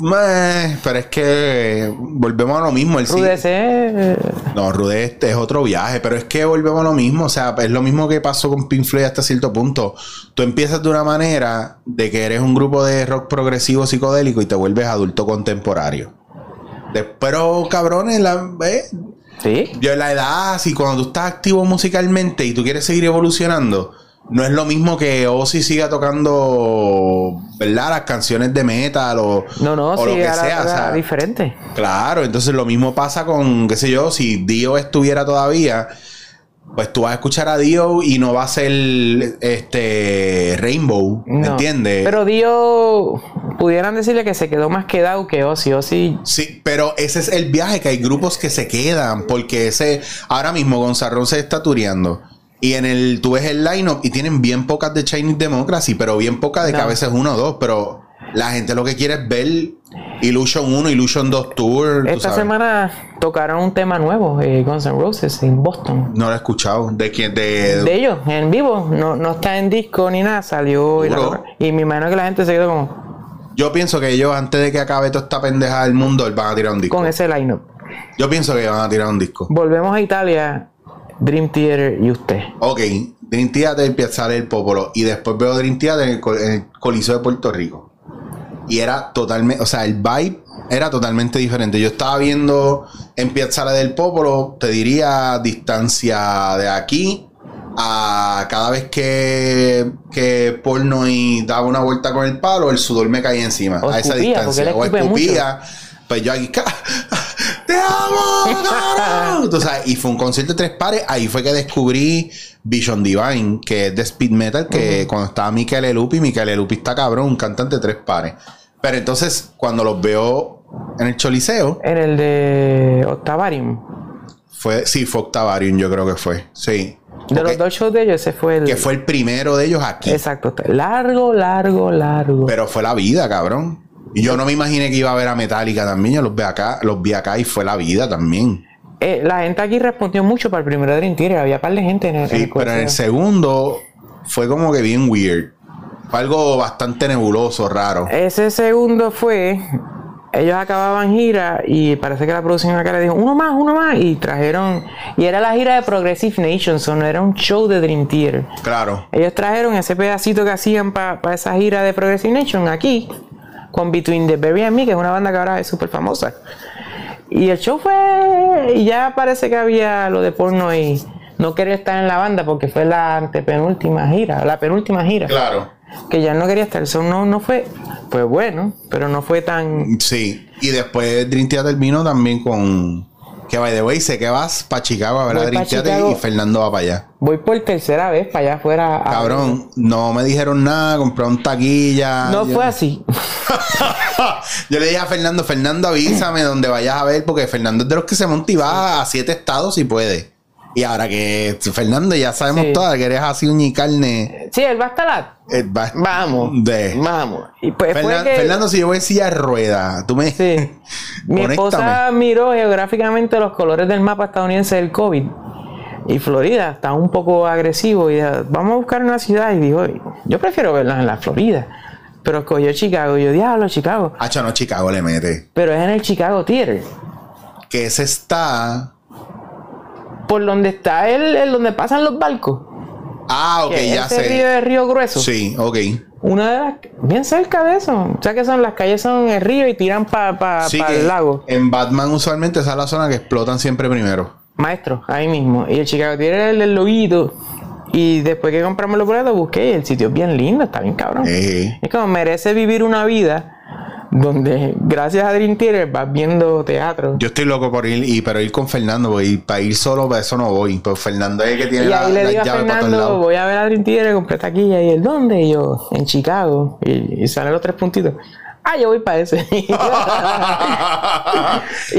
[0.00, 2.98] meh, pero es que volvemos a lo mismo.
[2.98, 4.18] El sí- Rudes es.
[4.54, 7.24] No, Rude es, es otro viaje, pero es que volvemos a lo mismo.
[7.24, 9.94] O sea, es lo mismo que pasó con Pink Floyd hasta cierto punto.
[10.34, 14.46] Tú empiezas de una manera de que eres un grupo de rock progresivo psicodélico y
[14.46, 16.12] te vuelves adulto contemporáneo.
[16.92, 18.84] De- pero, cabrones, la, eh,
[19.42, 19.72] Sí.
[19.80, 23.92] yo en la edad, si cuando tú estás activo musicalmente y tú quieres seguir evolucionando,
[24.28, 27.90] no es lo mismo que Ozzy siga tocando, ¿verdad?
[27.90, 30.62] Las canciones de metal o, No, no, o sí, lo que sea.
[30.64, 31.56] o sea, diferente.
[31.74, 35.88] Claro, entonces lo mismo pasa con, qué sé yo, si Dio estuviera todavía,
[36.74, 38.70] pues tú vas a escuchar a Dio y no va a ser
[39.40, 41.50] este Rainbow, ¿me No.
[41.52, 42.04] entiendes?
[42.04, 43.22] Pero Dio,
[43.58, 45.72] pudieran decirle que se quedó más quedado que Ozzy.
[45.72, 50.00] Ozzy, Sí, pero ese es el viaje, que hay grupos que se quedan, porque ese,
[50.28, 52.22] ahora mismo Gonzalo se está tureando.
[52.62, 56.16] Y en el, tú ves el lineup y tienen bien pocas de Chinese Democracy, pero
[56.18, 56.84] bien pocas de que No.
[56.84, 58.02] a veces uno o dos, pero
[58.34, 59.46] la gente lo que quiere es ver
[60.22, 62.08] Illusion 1, Illusion 2 Tour.
[62.08, 66.12] esta semana tocaron un tema nuevo, eh, Guns N' Roses, en Boston.
[66.14, 66.90] No lo he escuchado.
[66.92, 67.34] ¿De quién?
[67.34, 68.88] De, De ellos, en vivo.
[68.90, 71.04] No, no está en disco ni nada, salió.
[71.04, 74.34] Y, la- y me imagino que la gente se quedó como Yo pienso que ellos,
[74.34, 76.96] antes de que acabe toda esta pendeja del mundo, van a tirar un disco.
[76.96, 77.62] con ese lineup.
[78.18, 79.46] Yo pienso que van a tirar un disco.
[79.50, 80.68] Volvemos a Italia.
[81.18, 82.40] Dream Theater y usted.
[82.60, 82.80] Ok,
[83.20, 87.18] Dream Theater empieza el Popolo y después veo Dream Theater en el, en el Coliseo
[87.18, 87.89] de Puerto Rico.
[88.68, 91.80] Y era totalmente, o sea, el vibe era totalmente diferente.
[91.80, 92.86] Yo estaba viendo
[93.16, 97.26] en Piazzale del Popolo, te diría distancia de aquí
[97.76, 103.08] a cada vez que, que porno y daba una vuelta con el palo, el sudor
[103.08, 103.80] me caía encima.
[103.82, 104.74] O a esa escupía, distancia.
[104.74, 105.60] O escupía.
[106.08, 106.50] Pues yo aquí.
[107.70, 109.50] ¡te amo, cabrón!
[109.50, 111.04] Tú sabes, y fue un concierto de tres pares.
[111.08, 112.30] Ahí fue que descubrí
[112.62, 116.94] Vision Divine, que es de speed metal, que cuando estaba Michael Lupi, Michael Lupi está
[116.94, 118.34] cabrón, un cantante de tres pares.
[118.80, 120.62] Pero entonces, cuando los veo
[120.98, 123.80] en el Choliseo, En el de Octavarium.
[124.50, 126.46] fue, sí, fue Octavarium, yo creo que fue.
[126.52, 126.96] Sí.
[127.28, 128.64] De los dos shows de ellos, ese fue el.
[128.64, 130.10] que fue el primero de ellos aquí.
[130.10, 130.54] Exacto.
[130.66, 132.46] Largo, largo, largo.
[132.46, 133.89] Pero fue la vida, cabrón.
[134.14, 136.16] Y yo no me imaginé que iba a ver a Metallica también.
[136.16, 138.66] Yo los vi acá, los vi acá y fue la vida también.
[139.00, 141.38] Eh, la gente aquí respondió mucho para el primero Dream Theater.
[141.38, 143.78] Había un par de gente en el, en Sí, el pero en el segundo
[144.24, 145.52] fue como que bien weird.
[146.10, 148.08] Fue algo bastante nebuloso, raro.
[148.10, 149.60] Ese segundo fue.
[150.32, 153.96] Ellos acababan gira y parece que la producción acá le dijo uno más, uno más.
[153.96, 154.84] Y trajeron.
[155.16, 158.44] Y era la gira de Progressive Nation, no era un show de Dream Theater.
[158.62, 159.06] Claro.
[159.12, 163.08] Ellos trajeron ese pedacito que hacían para esa gira de Progressive Nation aquí,
[163.70, 166.34] con Between the Berry and Me, que es una banda que ahora es súper famosa.
[167.30, 168.72] Y el show fue.
[168.74, 171.00] Y ya parece que había lo de porno y
[171.38, 175.26] no quería estar en la banda porque fue la antepenúltima gira, la penúltima gira.
[175.26, 175.70] Claro.
[176.08, 176.82] Que ya no quería estar.
[176.82, 177.66] Eso no, no fue.
[178.10, 180.00] Pues bueno, pero no fue tan.
[180.00, 180.48] Sí.
[180.60, 183.09] Y después Dream Theater vino también con.
[183.50, 186.04] Que by the way, sé que vas para Chicago a ver Voy a Dream Theater
[186.12, 187.08] y Fernando va para allá.
[187.18, 188.98] Voy por tercera vez para allá afuera.
[188.98, 192.30] a- Cabrón, no me dijeron nada, compraron taquilla.
[192.30, 193.04] No Yo- fue así.
[194.70, 197.96] Yo le dije a Fernando, Fernando, avísame donde vayas a ver, porque Fernando es de
[197.96, 200.32] los que se monta y va a siete estados si puede.
[200.74, 202.72] Y ahora que Fernando ya sabemos Sí.
[202.72, 204.48] todas que eres así uña y carne.
[204.52, 206.62] Sí, él va a estar eh, va- Vamos.
[206.64, 206.94] De.
[206.96, 207.48] Vamos.
[207.60, 210.30] Y pues fue Fernan- que- Fernando, si yo voy en silla rueda, tú me.
[210.30, 210.70] Sí.
[211.26, 215.24] Mi esposa miró geográficamente los colores del mapa estadounidense del COVID.
[216.06, 218.10] Y Florida está un poco agresivo.
[218.10, 219.52] Y dijo, vamos a buscar una ciudad.
[219.52, 219.82] Y dijo,
[220.24, 221.66] yo prefiero verlas en la Florida.
[222.22, 223.18] Pero escogió Chicago.
[223.18, 224.12] Y yo, diablo, Chicago.
[224.20, 225.50] Hacho, no, Chicago le mete.
[225.52, 226.82] Pero es en el Chicago Theater.
[227.68, 228.92] Que ese está.
[230.30, 232.60] Por donde está el, el donde pasan los barcos.
[233.28, 234.44] Ah, ok, ya ese río sé.
[234.44, 235.18] de Río Grueso.
[235.18, 235.76] Sí, ok.
[236.22, 236.74] Una de las.
[237.02, 238.14] Bien cerca de eso.
[238.16, 241.08] O sea que son las calles son el río y tiran para Sí, que el
[241.08, 241.42] lago.
[241.48, 244.34] En Batman, usualmente, esa es la zona que explotan siempre primero.
[244.54, 245.66] Maestro, ahí mismo.
[245.68, 247.34] Y el Chicago es el del loguito.
[247.92, 250.94] Y después que compramos los boletos, busqué y el sitio es bien lindo, está bien
[250.94, 251.24] cabrón.
[251.26, 251.76] Eh.
[251.82, 253.59] Es como merece vivir una vida
[254.10, 257.16] donde, gracias a Dream Theater, vas viendo teatro.
[257.18, 260.20] Yo estoy loco por ir, y, pero ir con Fernando, porque para ir solo, para
[260.20, 260.78] eso no voy.
[260.78, 263.34] Pues Fernando es el que tiene y la, ahí le la digo a Fernando, voy
[263.36, 264.82] a ver a Dream Theater, compré taquilla.
[264.82, 265.40] Y él, ¿dónde?
[265.40, 266.78] Y yo, en Chicago.
[266.84, 268.14] Y, y salen los tres puntitos.
[268.62, 269.46] Ah, yo voy para ese.
[269.50, 269.72] y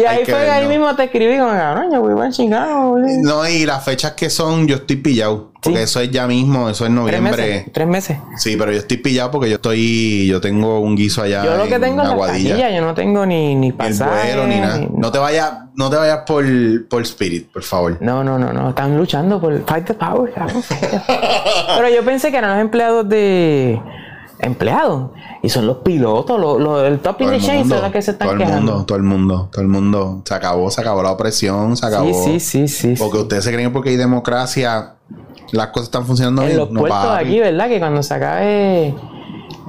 [0.05, 2.91] ahí fue ahí mismo te escribí como, cabrón, yo voy para Chicago.
[2.91, 3.17] güey".
[3.21, 5.49] No, y las fechas que son, yo estoy pillado.
[5.61, 5.83] Porque Sí.
[5.83, 7.37] eso es ya mismo, eso es Tres noviembre.
[7.47, 7.65] meses.
[7.71, 8.17] Tres meses.
[8.37, 11.43] Sí, pero yo estoy pillado porque yo estoy, yo tengo un guiso allá.
[11.45, 12.49] Yo lo que en tengo Aguadilla.
[12.55, 14.33] taquilla, yo no tengo ni, ni Ni el pasaje.
[14.33, 14.77] vuelo ni nada.
[14.79, 16.43] ni- No te vayas, no te vayas por,
[16.89, 17.95] por Spirit, por favor.
[18.01, 18.69] No, no, no, no.
[18.69, 20.63] Están luchando por Fight the Power, cabrón.
[20.63, 21.21] Fight the Power.
[21.77, 23.79] Pero yo pensé que eran los empleados de.
[24.41, 25.11] Empleados.
[25.43, 28.11] Y son los pilotos, los, los- el top in the chain son los que se
[28.11, 28.71] están todo el quejando.
[28.71, 30.21] mundo, todo el mundo, todo el mundo.
[30.25, 32.11] Se acabó, se acabó la opresión, se acabó.
[32.13, 32.95] Sí, sí, sí, sí.
[32.97, 34.95] Porque ustedes se creen que porque hay democracia,
[35.51, 36.59] las cosas están funcionando En bien.
[36.59, 37.67] los No, puertos aquí, ¿verdad?
[37.67, 38.95] Que cuando se acabe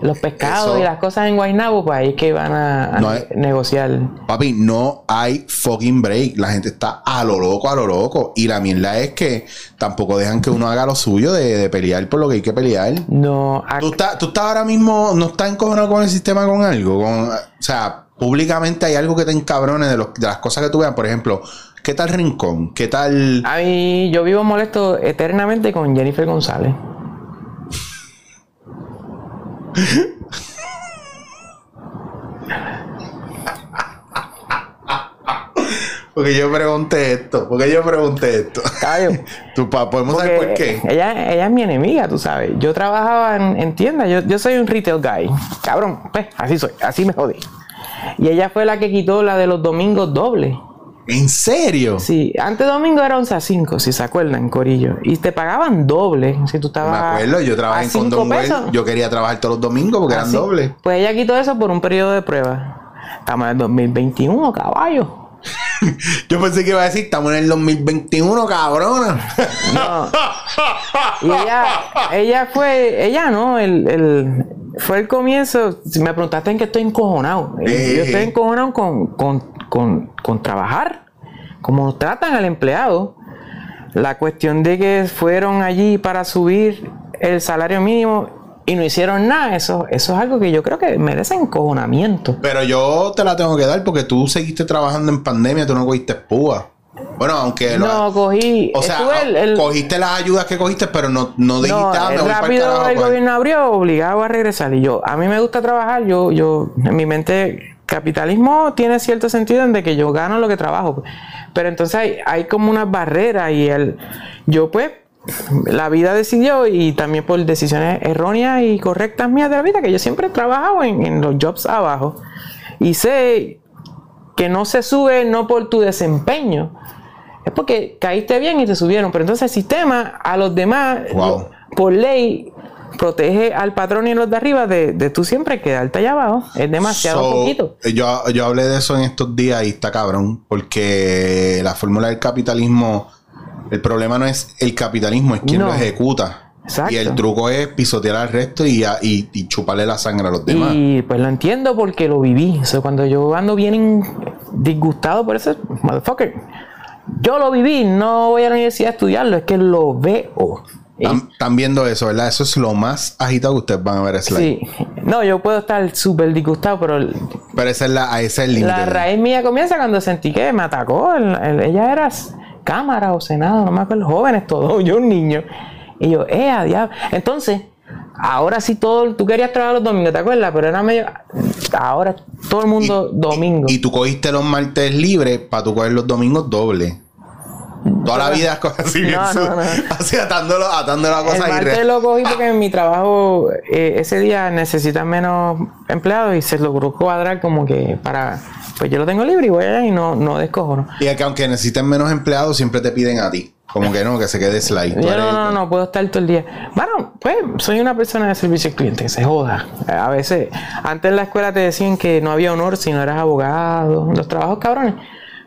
[0.03, 3.00] los pescados Eso- y las cosas en Guaynabo, pues ahí es que van a, a
[3.00, 3.98] No hay- negociar.
[4.26, 6.36] Papi, no hay fucking break.
[6.36, 8.32] La gente está a lo loco, a lo loco.
[8.36, 9.46] Y la mierda es que
[9.78, 12.53] tampoco dejan que uno haga lo suyo de, de pelear por lo que hay que
[12.53, 12.94] pelear.
[13.09, 17.03] No, ¿Tú estás, tú estás ahora mismo, no estás encojonado con el sistema con algo?
[17.03, 20.70] Con, o sea, públicamente hay algo que te encabrone de, los- de las cosas que
[20.70, 20.94] tú veas.
[20.94, 21.40] Por ejemplo,
[21.82, 22.72] ¿qué tal Rincón?
[22.74, 23.42] ¿Qué tal...?
[23.46, 26.74] a mí yo vivo molesto eternamente con Jennifer González.
[36.14, 37.48] Porque yo pregunté esto.
[37.48, 38.60] Porque yo pregunté esto.
[38.80, 39.10] Caballo.
[39.54, 40.80] ¿Tú, pa, ¿Podemos saber por qué?
[40.88, 42.50] Ella, ella es mi enemiga, tú sabes.
[42.58, 45.30] Yo trabajaba en, en tiendas, yo, yo soy un retail guy.
[45.62, 47.36] Cabrón, pues, así soy, así me jodí.
[48.18, 50.54] Y ella fue la que quitó la de los domingos dobles.
[51.09, 51.98] ¿En serio?
[51.98, 54.98] Sí, antes domingo era 11 a 5, si se acuerdan, Corillo.
[55.03, 57.14] Y te pagaban doble si tú Me estabas.
[57.14, 58.40] acuerdo, yo trabajé en cinco Condom Well.
[58.40, 58.62] pesos.
[58.72, 60.36] Yo quería trabajar todos los domingos porque eran Así.
[60.36, 60.70] dobles.
[60.82, 62.92] Pues ella quitó eso por un periodo de prueba.
[63.18, 65.18] Estamos en el 2021, caballo.
[66.28, 69.20] Yo pensé que iba a decir, estamos en el 2021, cabrona.
[69.74, 70.09] No.
[71.22, 71.64] Y ella,
[72.12, 74.46] ella fue, ella no, el, el-
[74.78, 75.80] fue el comienzo.
[75.84, 77.56] Si me preguntaste en qué estoy encojonado.
[77.60, 77.94] Eh.
[77.96, 81.06] Yo estoy encojonado con, con, con, con trabajar,
[81.60, 83.16] como tratan al empleado.
[83.94, 89.56] La cuestión de que fueron allí para subir el salario mínimo y no hicieron nada,
[89.56, 92.38] eso, eso es algo que yo creo que merece encojonamiento.
[92.40, 95.84] Pero yo te la tengo que dar porque tú seguiste trabajando en pandemia, tú no
[95.84, 96.68] cogiste púa.
[97.16, 98.70] Bueno, aunque lo- No, cogí.
[98.74, 102.11] o sea, el- el- cogiste las ayudas que cogiste, pero no, no dijiste, No, ah,
[102.11, 103.07] me rápido carajo, el pues.
[103.07, 104.74] gobierno abrió, obligado a regresar.
[104.74, 109.28] Y yo, a mí me gusta trabajar, yo, yo, en mi mente, capitalismo tiene cierto
[109.30, 111.03] sentido en de que yo gano lo que trabajo.
[111.55, 113.97] Pero entonces hay, hay como unas barreras y el,
[114.47, 114.90] yo pues,
[115.66, 119.93] la vida decidió y también por decisiones erróneas y correctas mías de la vida, que
[119.93, 122.16] yo siempre he trabajado en, en los jobs abajo.
[122.80, 123.61] Y sé
[124.36, 126.74] que no se sube no por tu desempeño,
[127.45, 129.11] es porque caíste bien y te subieron.
[129.12, 131.47] Pero entonces el sistema a los demás, Wow.
[131.76, 132.53] por ley,
[132.99, 136.45] protege al patrón y a los de arriba de, de tú siempre quedarte allá abajo.
[136.55, 137.76] Es demasiado So, poquito.
[137.95, 142.18] Yo, yo hablé de eso en estos días y está cabrón, porque la fórmula del
[142.18, 143.09] capitalismo,
[143.70, 145.66] el problema no es el capitalismo, es quien No.
[145.68, 146.51] lo ejecuta.
[146.64, 146.93] Exacto.
[146.95, 150.47] Y el truco es pisotear al resto y, y, y chuparle la sangre a los
[150.47, 150.70] demás.
[150.74, 152.61] Y pues lo entiendo porque lo viví.
[152.62, 154.05] O sea, cuando yo ando bien
[154.53, 156.34] disgustado por eso, motherfucker,
[157.22, 160.64] yo lo viví, no voy a la universidad a estudiarlo, es que lo veo.
[160.98, 162.28] Y- Están, viendo eso, ¿verdad?
[162.28, 164.60] Eso es lo más agitado que ustedes van a ver slide.
[164.60, 164.84] sí.
[165.02, 166.98] No, yo puedo estar súper disgustado, pero
[167.56, 168.68] Pero esa es la, ese es el límite.
[168.76, 171.14] La raíz mía comienza cuando sentí que me atacó.
[171.14, 172.08] el- el- ella era
[172.62, 175.42] cámara o senado, no me acuerdo, jóvenes todos, yo un niño.
[175.98, 176.94] Y yo, eh, a diablo.
[177.10, 177.62] Entonces,
[178.16, 180.50] ahora sí todo, tú querías trabajar los domingos, ¿te acuerdas?
[180.54, 181.06] Pero era medio,
[181.76, 182.14] ahora
[182.48, 183.66] todo el mundo domingo.
[183.68, 187.00] Y tú cogiste los martes libres para tú coger los domingos doble.
[188.05, 189.62] Toda la vida es así, bien No, no, no.
[189.99, 193.97] así atándolo, atando la el cosa y martes lo cogí porque en mi trabajo eh,
[193.99, 195.59] ese día necesitan menos
[195.89, 198.41] empleados y se logró cuadrar como que para,
[198.78, 200.87] pues yo lo tengo libre y voy allá y no, no descojono.
[201.01, 203.55] Y es que aunque necesiten menos empleados, siempre te piden a ti.
[203.72, 205.01] Como que no, que se quede slide.
[205.01, 206.70] Yo no, no, no puedo estar todo el día.
[206.74, 209.66] Bueno, pues soy una persona de servicio al cliente, que se joda.
[209.89, 210.51] A veces,
[210.83, 214.12] antes en la escuela te decían que no había honor si no eras abogado.
[214.14, 214.95] Los trabajos cabrones.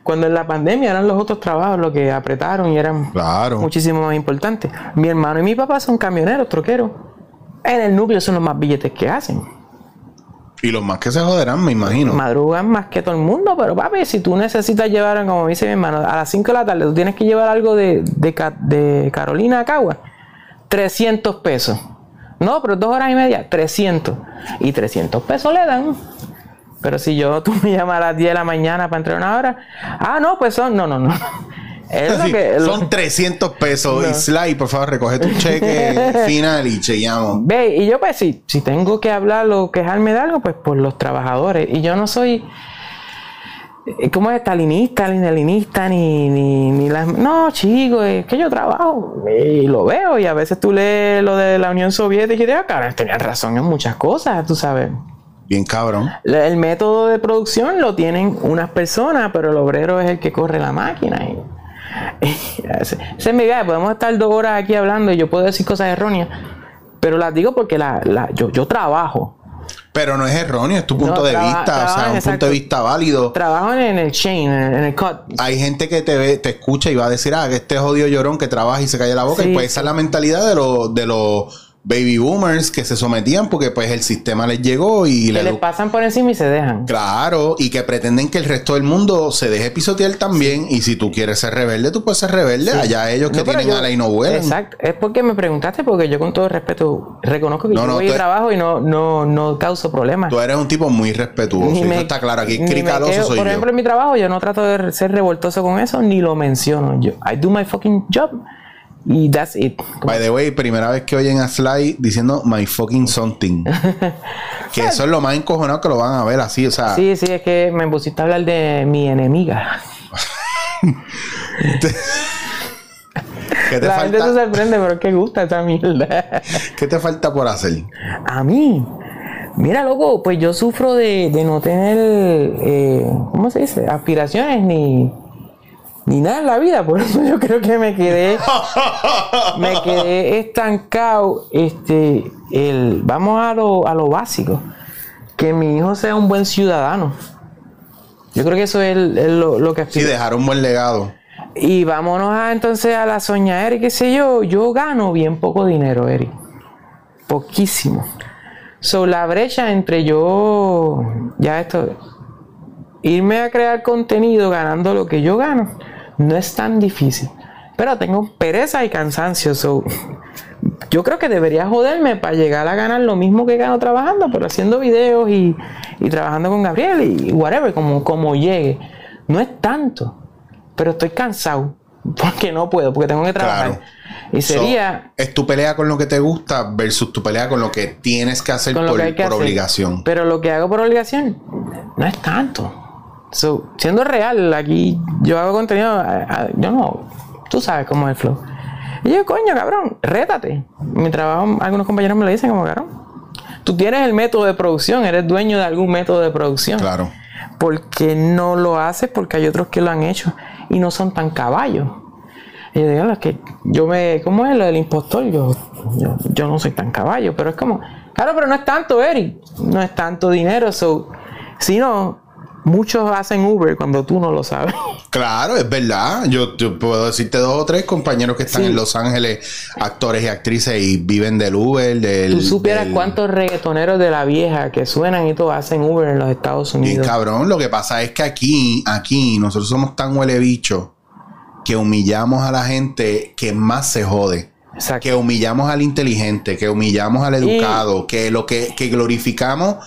[0.06, 3.60] Cuando en la pandemia eran los otros trabajos los que apretaron y eran Claro.
[3.60, 4.72] muchísimo más importantes.
[4.94, 6.92] Mi hermano y mi papá son camioneros, troqueros.
[7.64, 9.42] En el núcleo son los más billetes que hacen.
[10.62, 12.14] Y los más que se joderán, me imagino.
[12.14, 15.72] Madrugan más que todo el mundo, pero papi, si tú necesitas llevar, como dice mi
[15.72, 19.12] hermano, a las 5 de la tarde, tú tienes que llevar algo de, de, de
[19.12, 19.98] Carolina a Cagua,
[20.70, 21.80] 300 pesos.
[22.40, 24.16] No, pero dos horas y media, 300.
[24.60, 25.96] Y 300 pesos le dan.
[26.86, 29.38] Pero si yo, tú me llamas a las 10 de la mañana para entrar una
[29.38, 29.58] hora,
[30.00, 31.12] ah, no, pues son, no, no, no.
[31.90, 34.04] Es lo Así, que, lo- son 300 pesos.
[34.04, 34.10] No.
[34.10, 37.46] Y slide, por favor, recoge tu cheque final y chequeamos.
[37.46, 40.78] Ve, y yo pues si, si tengo que hablar o quejarme de algo, pues por
[40.78, 41.68] los trabajadores.
[41.72, 42.44] Y yo no soy,
[44.00, 44.40] eh, ¿cómo es?
[44.42, 47.08] Stalinista, ni ni, ni, ni las...
[47.08, 50.18] No, chico, es que yo trabajo y lo veo.
[50.18, 53.20] Y a veces tú lees lo de la Unión Soviética y dices, ah, cara, tenían
[53.20, 54.90] razón en muchas cosas, tú sabes.
[55.48, 56.10] Bien cabrón.
[56.24, 60.60] El método de producción lo tienen unas personas, pero el obrero es el que corre
[60.60, 61.24] la máquina.
[61.24, 62.30] Y, y
[62.82, 63.66] ese, ese es mi idea.
[63.66, 66.30] Podemos estar dos horas aquí hablando y yo puedo decir cosas erróneas,
[67.00, 69.38] pero las digo porque la, la- yo, yo trabajo.
[69.94, 71.62] Pero no es erróneo, es tu punto No, de traba- vista.
[71.62, 72.32] o sea, trabajan, un exacto.
[72.32, 73.32] punto de vista válido.
[73.32, 75.20] Trabajo en, el chain, en, el cut.
[75.40, 78.08] Hay gente que te ve, te escucha y va a decir, ah, que este jodido
[78.08, 79.44] llorón que trabaja y se calla la boca.
[79.44, 82.96] Sí, y pues esa es la mentalidad de los, de los baby boomers que se
[82.96, 86.46] sometían porque pues el sistema les llegó y Que les pasan por encima y se
[86.50, 86.86] dejan.
[86.88, 90.66] Claro, y que pretenden que el resto del mundo se deje pisotear también.
[90.70, 92.72] Y si tú quieres ser rebelde, tú puedes ser rebelde.
[92.72, 94.38] Allá ellos que No, tienen yo- ala y no vuelan.
[94.38, 94.78] Exacto.
[94.80, 98.10] Es porque me preguntaste, porque yo con todo respeto reconozco que No, yo no, voy
[98.10, 100.32] y trabajo y no, no, no causo problemas.
[100.32, 101.84] Tú eres un tipo muy respetuoso.
[101.86, 102.42] Eso está claro.
[102.42, 103.52] Aquí cricaloso quedo- soy Por yo.
[103.52, 107.00] ejemplo, en mi trabajo yo no trato de ser revoltoso con eso, ni lo menciono.
[107.00, 108.32] Yo, I do my fucking job.
[109.08, 109.80] Y that's it.
[110.04, 113.64] By the way, primera vez que oyen a Sly diciendo my fucking something.
[114.74, 116.66] que eso es lo más encojonado que lo van a ver así.
[116.66, 119.80] O sea, Sí, sí, es que me pusiste a hablar de mi enemiga.
[123.70, 126.42] ¿qué, te La gente se falta, sorprende, pero que gusta esa mierda.
[126.78, 127.84] ¿qué te falta por hacer?
[128.26, 128.84] A mí.
[129.58, 133.86] Mira, loco, pues yo sufro de, de no tener, eh, ¿cómo se dice?
[133.88, 135.14] Aspiraciones ni,
[136.06, 136.86] ni nada en la vida.
[136.86, 138.38] Por eso yo creo que me quedé,
[139.58, 141.48] me quedé estancado.
[141.52, 144.62] Este, el, vamos a lo, a lo básico.
[145.36, 147.14] Que mi hijo sea un buen ciudadano.
[148.34, 150.10] Yo creo que eso es, el- lo, lo que Sí, aspiro.
[150.10, 151.12] dejar un buen legado.
[151.56, 154.44] Y vámonos a, entonces a la soñadera y qué sé yo.
[154.44, 156.30] Yo gano bien poco dinero, Eric.
[157.28, 158.06] Poquísimo.
[158.80, 161.02] So, la brecha entre yo,
[161.40, 161.96] ya esto,
[163.02, 165.72] irme a crear contenido ganando lo que yo gano,
[166.18, 167.30] no es tan difícil.
[167.76, 169.54] Pero tengo pereza y cansancio.
[169.54, 169.84] So,
[170.90, 174.46] yo creo que debería joderme para llegar a ganar lo mismo que gano trabajando, pero
[174.46, 175.56] haciendo videos y,
[176.00, 178.80] y trabajando con Gabriel y whatever, como, como llegue.
[179.28, 180.16] No es tanto,
[180.76, 181.76] pero estoy cansado
[182.16, 183.68] porque no puedo, porque tengo que trabajar.
[183.68, 183.82] Claro.
[184.32, 187.60] Y sería So, es tu pelea con lo que te gusta versus tu pelea con
[187.60, 189.42] lo que tienes que hacer por, lo que hay que por hacer.
[189.42, 190.04] obligación.
[190.04, 191.38] Pero lo que hago por obligación
[191.98, 192.85] no es tanto.
[193.36, 197.02] So, siendo real, aquí yo hago contenido, a- a- yo no,
[197.50, 198.38] tú sabes cómo es el flow.
[199.04, 200.64] Y yo, coño, cabrón, rétate.
[200.80, 202.88] Mi trabajo, algunos compañeros me lo dicen como, cabrón,
[203.66, 206.80] tú tienes el método de producción, eres dueño de algún método de producción.
[206.80, 207.10] Claro.
[207.60, 209.10] ¿Por qué no lo haces?
[209.10, 210.32] Porque hay otros que lo han hecho
[210.70, 211.88] y no son tan caballos.
[212.74, 214.22] Y yo digo, es que yo me.
[214.24, 215.26] ¿Cómo es lo del impostor?
[215.26, 215.52] Yo,
[215.98, 217.82] yo, yo no soy tan caballo, pero es como.
[218.14, 219.38] Claro, pero no es tanto, Eric.
[219.60, 220.72] No es tanto dinero.
[220.72, 221.10] So,
[221.60, 222.20] si no,
[222.66, 224.74] muchos hacen Uber cuando tú no lo sabes.
[225.16, 226.26] Claro, es verdad.
[226.26, 228.68] Yo, yo puedo decirte dos o tres compañeros que están Sí.
[228.68, 232.34] en Los Ángeles, actores y actrices, y viven del Uber, del.
[232.34, 236.20] Tú supieras del- cuántos reggaetoneros de la vieja que suenan y todo hacen Uber en
[236.20, 237.08] los Estados Unidos.
[237.08, 240.96] cabrón, lo que pasa es que aquí, aquí, nosotros somos tan huele bicho
[241.64, 244.52] que humillamos a la gente que más se jode.
[244.74, 245.04] Exacto.
[245.04, 249.78] Que humillamos al inteligente, que humillamos al educado, que lo que, que glorificamos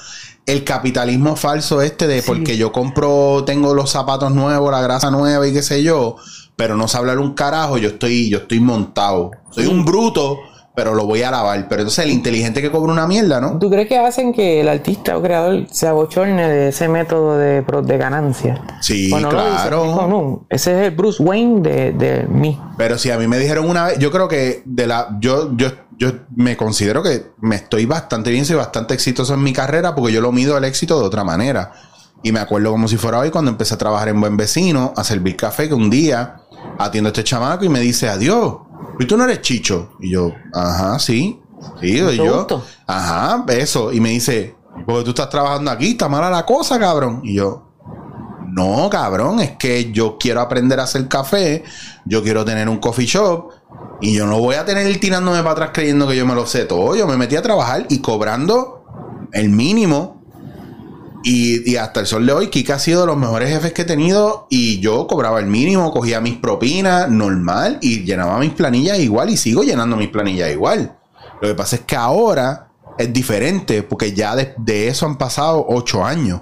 [0.48, 5.46] el capitalismo falso este de porque yo compro, tengo los zapatos nuevos, la grasa nueva
[5.46, 6.16] y qué sé yo,
[6.56, 9.30] pero no sé hablar un carajo, yo estoy, yo estoy montado.
[9.50, 10.38] Soy un bruto,
[10.78, 11.66] pero lo voy a lavar.
[11.68, 13.58] Pero entonces el inteligente que cobra una mierda, ¿no?
[13.58, 17.62] ¿Tú crees que hacen que el artista o creador se abochorne de ese método de,
[17.62, 18.62] de ganancia?
[18.80, 20.06] Sí, Bueno, lo dice, claro.
[20.08, 22.60] no, ese es el Bruce Wayne de, de mí.
[22.76, 25.66] Pero si a mí me dijeron una vez, yo creo que de la, yo, yo,
[25.98, 30.12] yo me considero que me estoy bastante bien, soy bastante exitoso en mi carrera porque
[30.12, 31.72] yo lo mido el éxito de otra manera.
[32.22, 35.02] Y me acuerdo como si fuera hoy cuando empecé a trabajar en Buen Vecino, a
[35.02, 36.42] servir café, que un día
[36.78, 38.58] atiendo a este chamaco y me dice, adiós,
[38.98, 39.90] ¿y tú no eres chicho?
[40.00, 41.40] Y yo, ajá, sí,
[41.80, 42.36] sí, Mucho yo.
[42.38, 42.64] gusto.
[42.86, 43.92] Ajá, eso.
[43.92, 44.56] Y me dice,
[44.86, 47.20] porque tú estás trabajando aquí, está mala la cosa, cabrón.
[47.22, 47.68] Y yo,
[48.46, 51.64] no, cabrón, es que yo quiero aprender a hacer café,
[52.04, 53.50] yo quiero tener un coffee shop
[54.00, 56.46] y yo no voy a tener ir tirándome para atrás creyendo que yo me lo
[56.46, 56.96] sé todo.
[56.96, 58.84] Yo me metí a trabajar y cobrando
[59.32, 60.17] el mínimo.
[61.30, 63.84] Y, hasta el sol de hoy, Kika ha sido de los mejores jefes que he
[63.84, 69.28] tenido y yo cobraba el mínimo, cogía mis propinas normal y llenaba mis planillas igual
[69.28, 70.96] y sigo llenando mis planillas igual.
[71.42, 76.02] Lo que pasa es que ahora es diferente porque ya de eso han pasado ocho
[76.02, 76.40] años.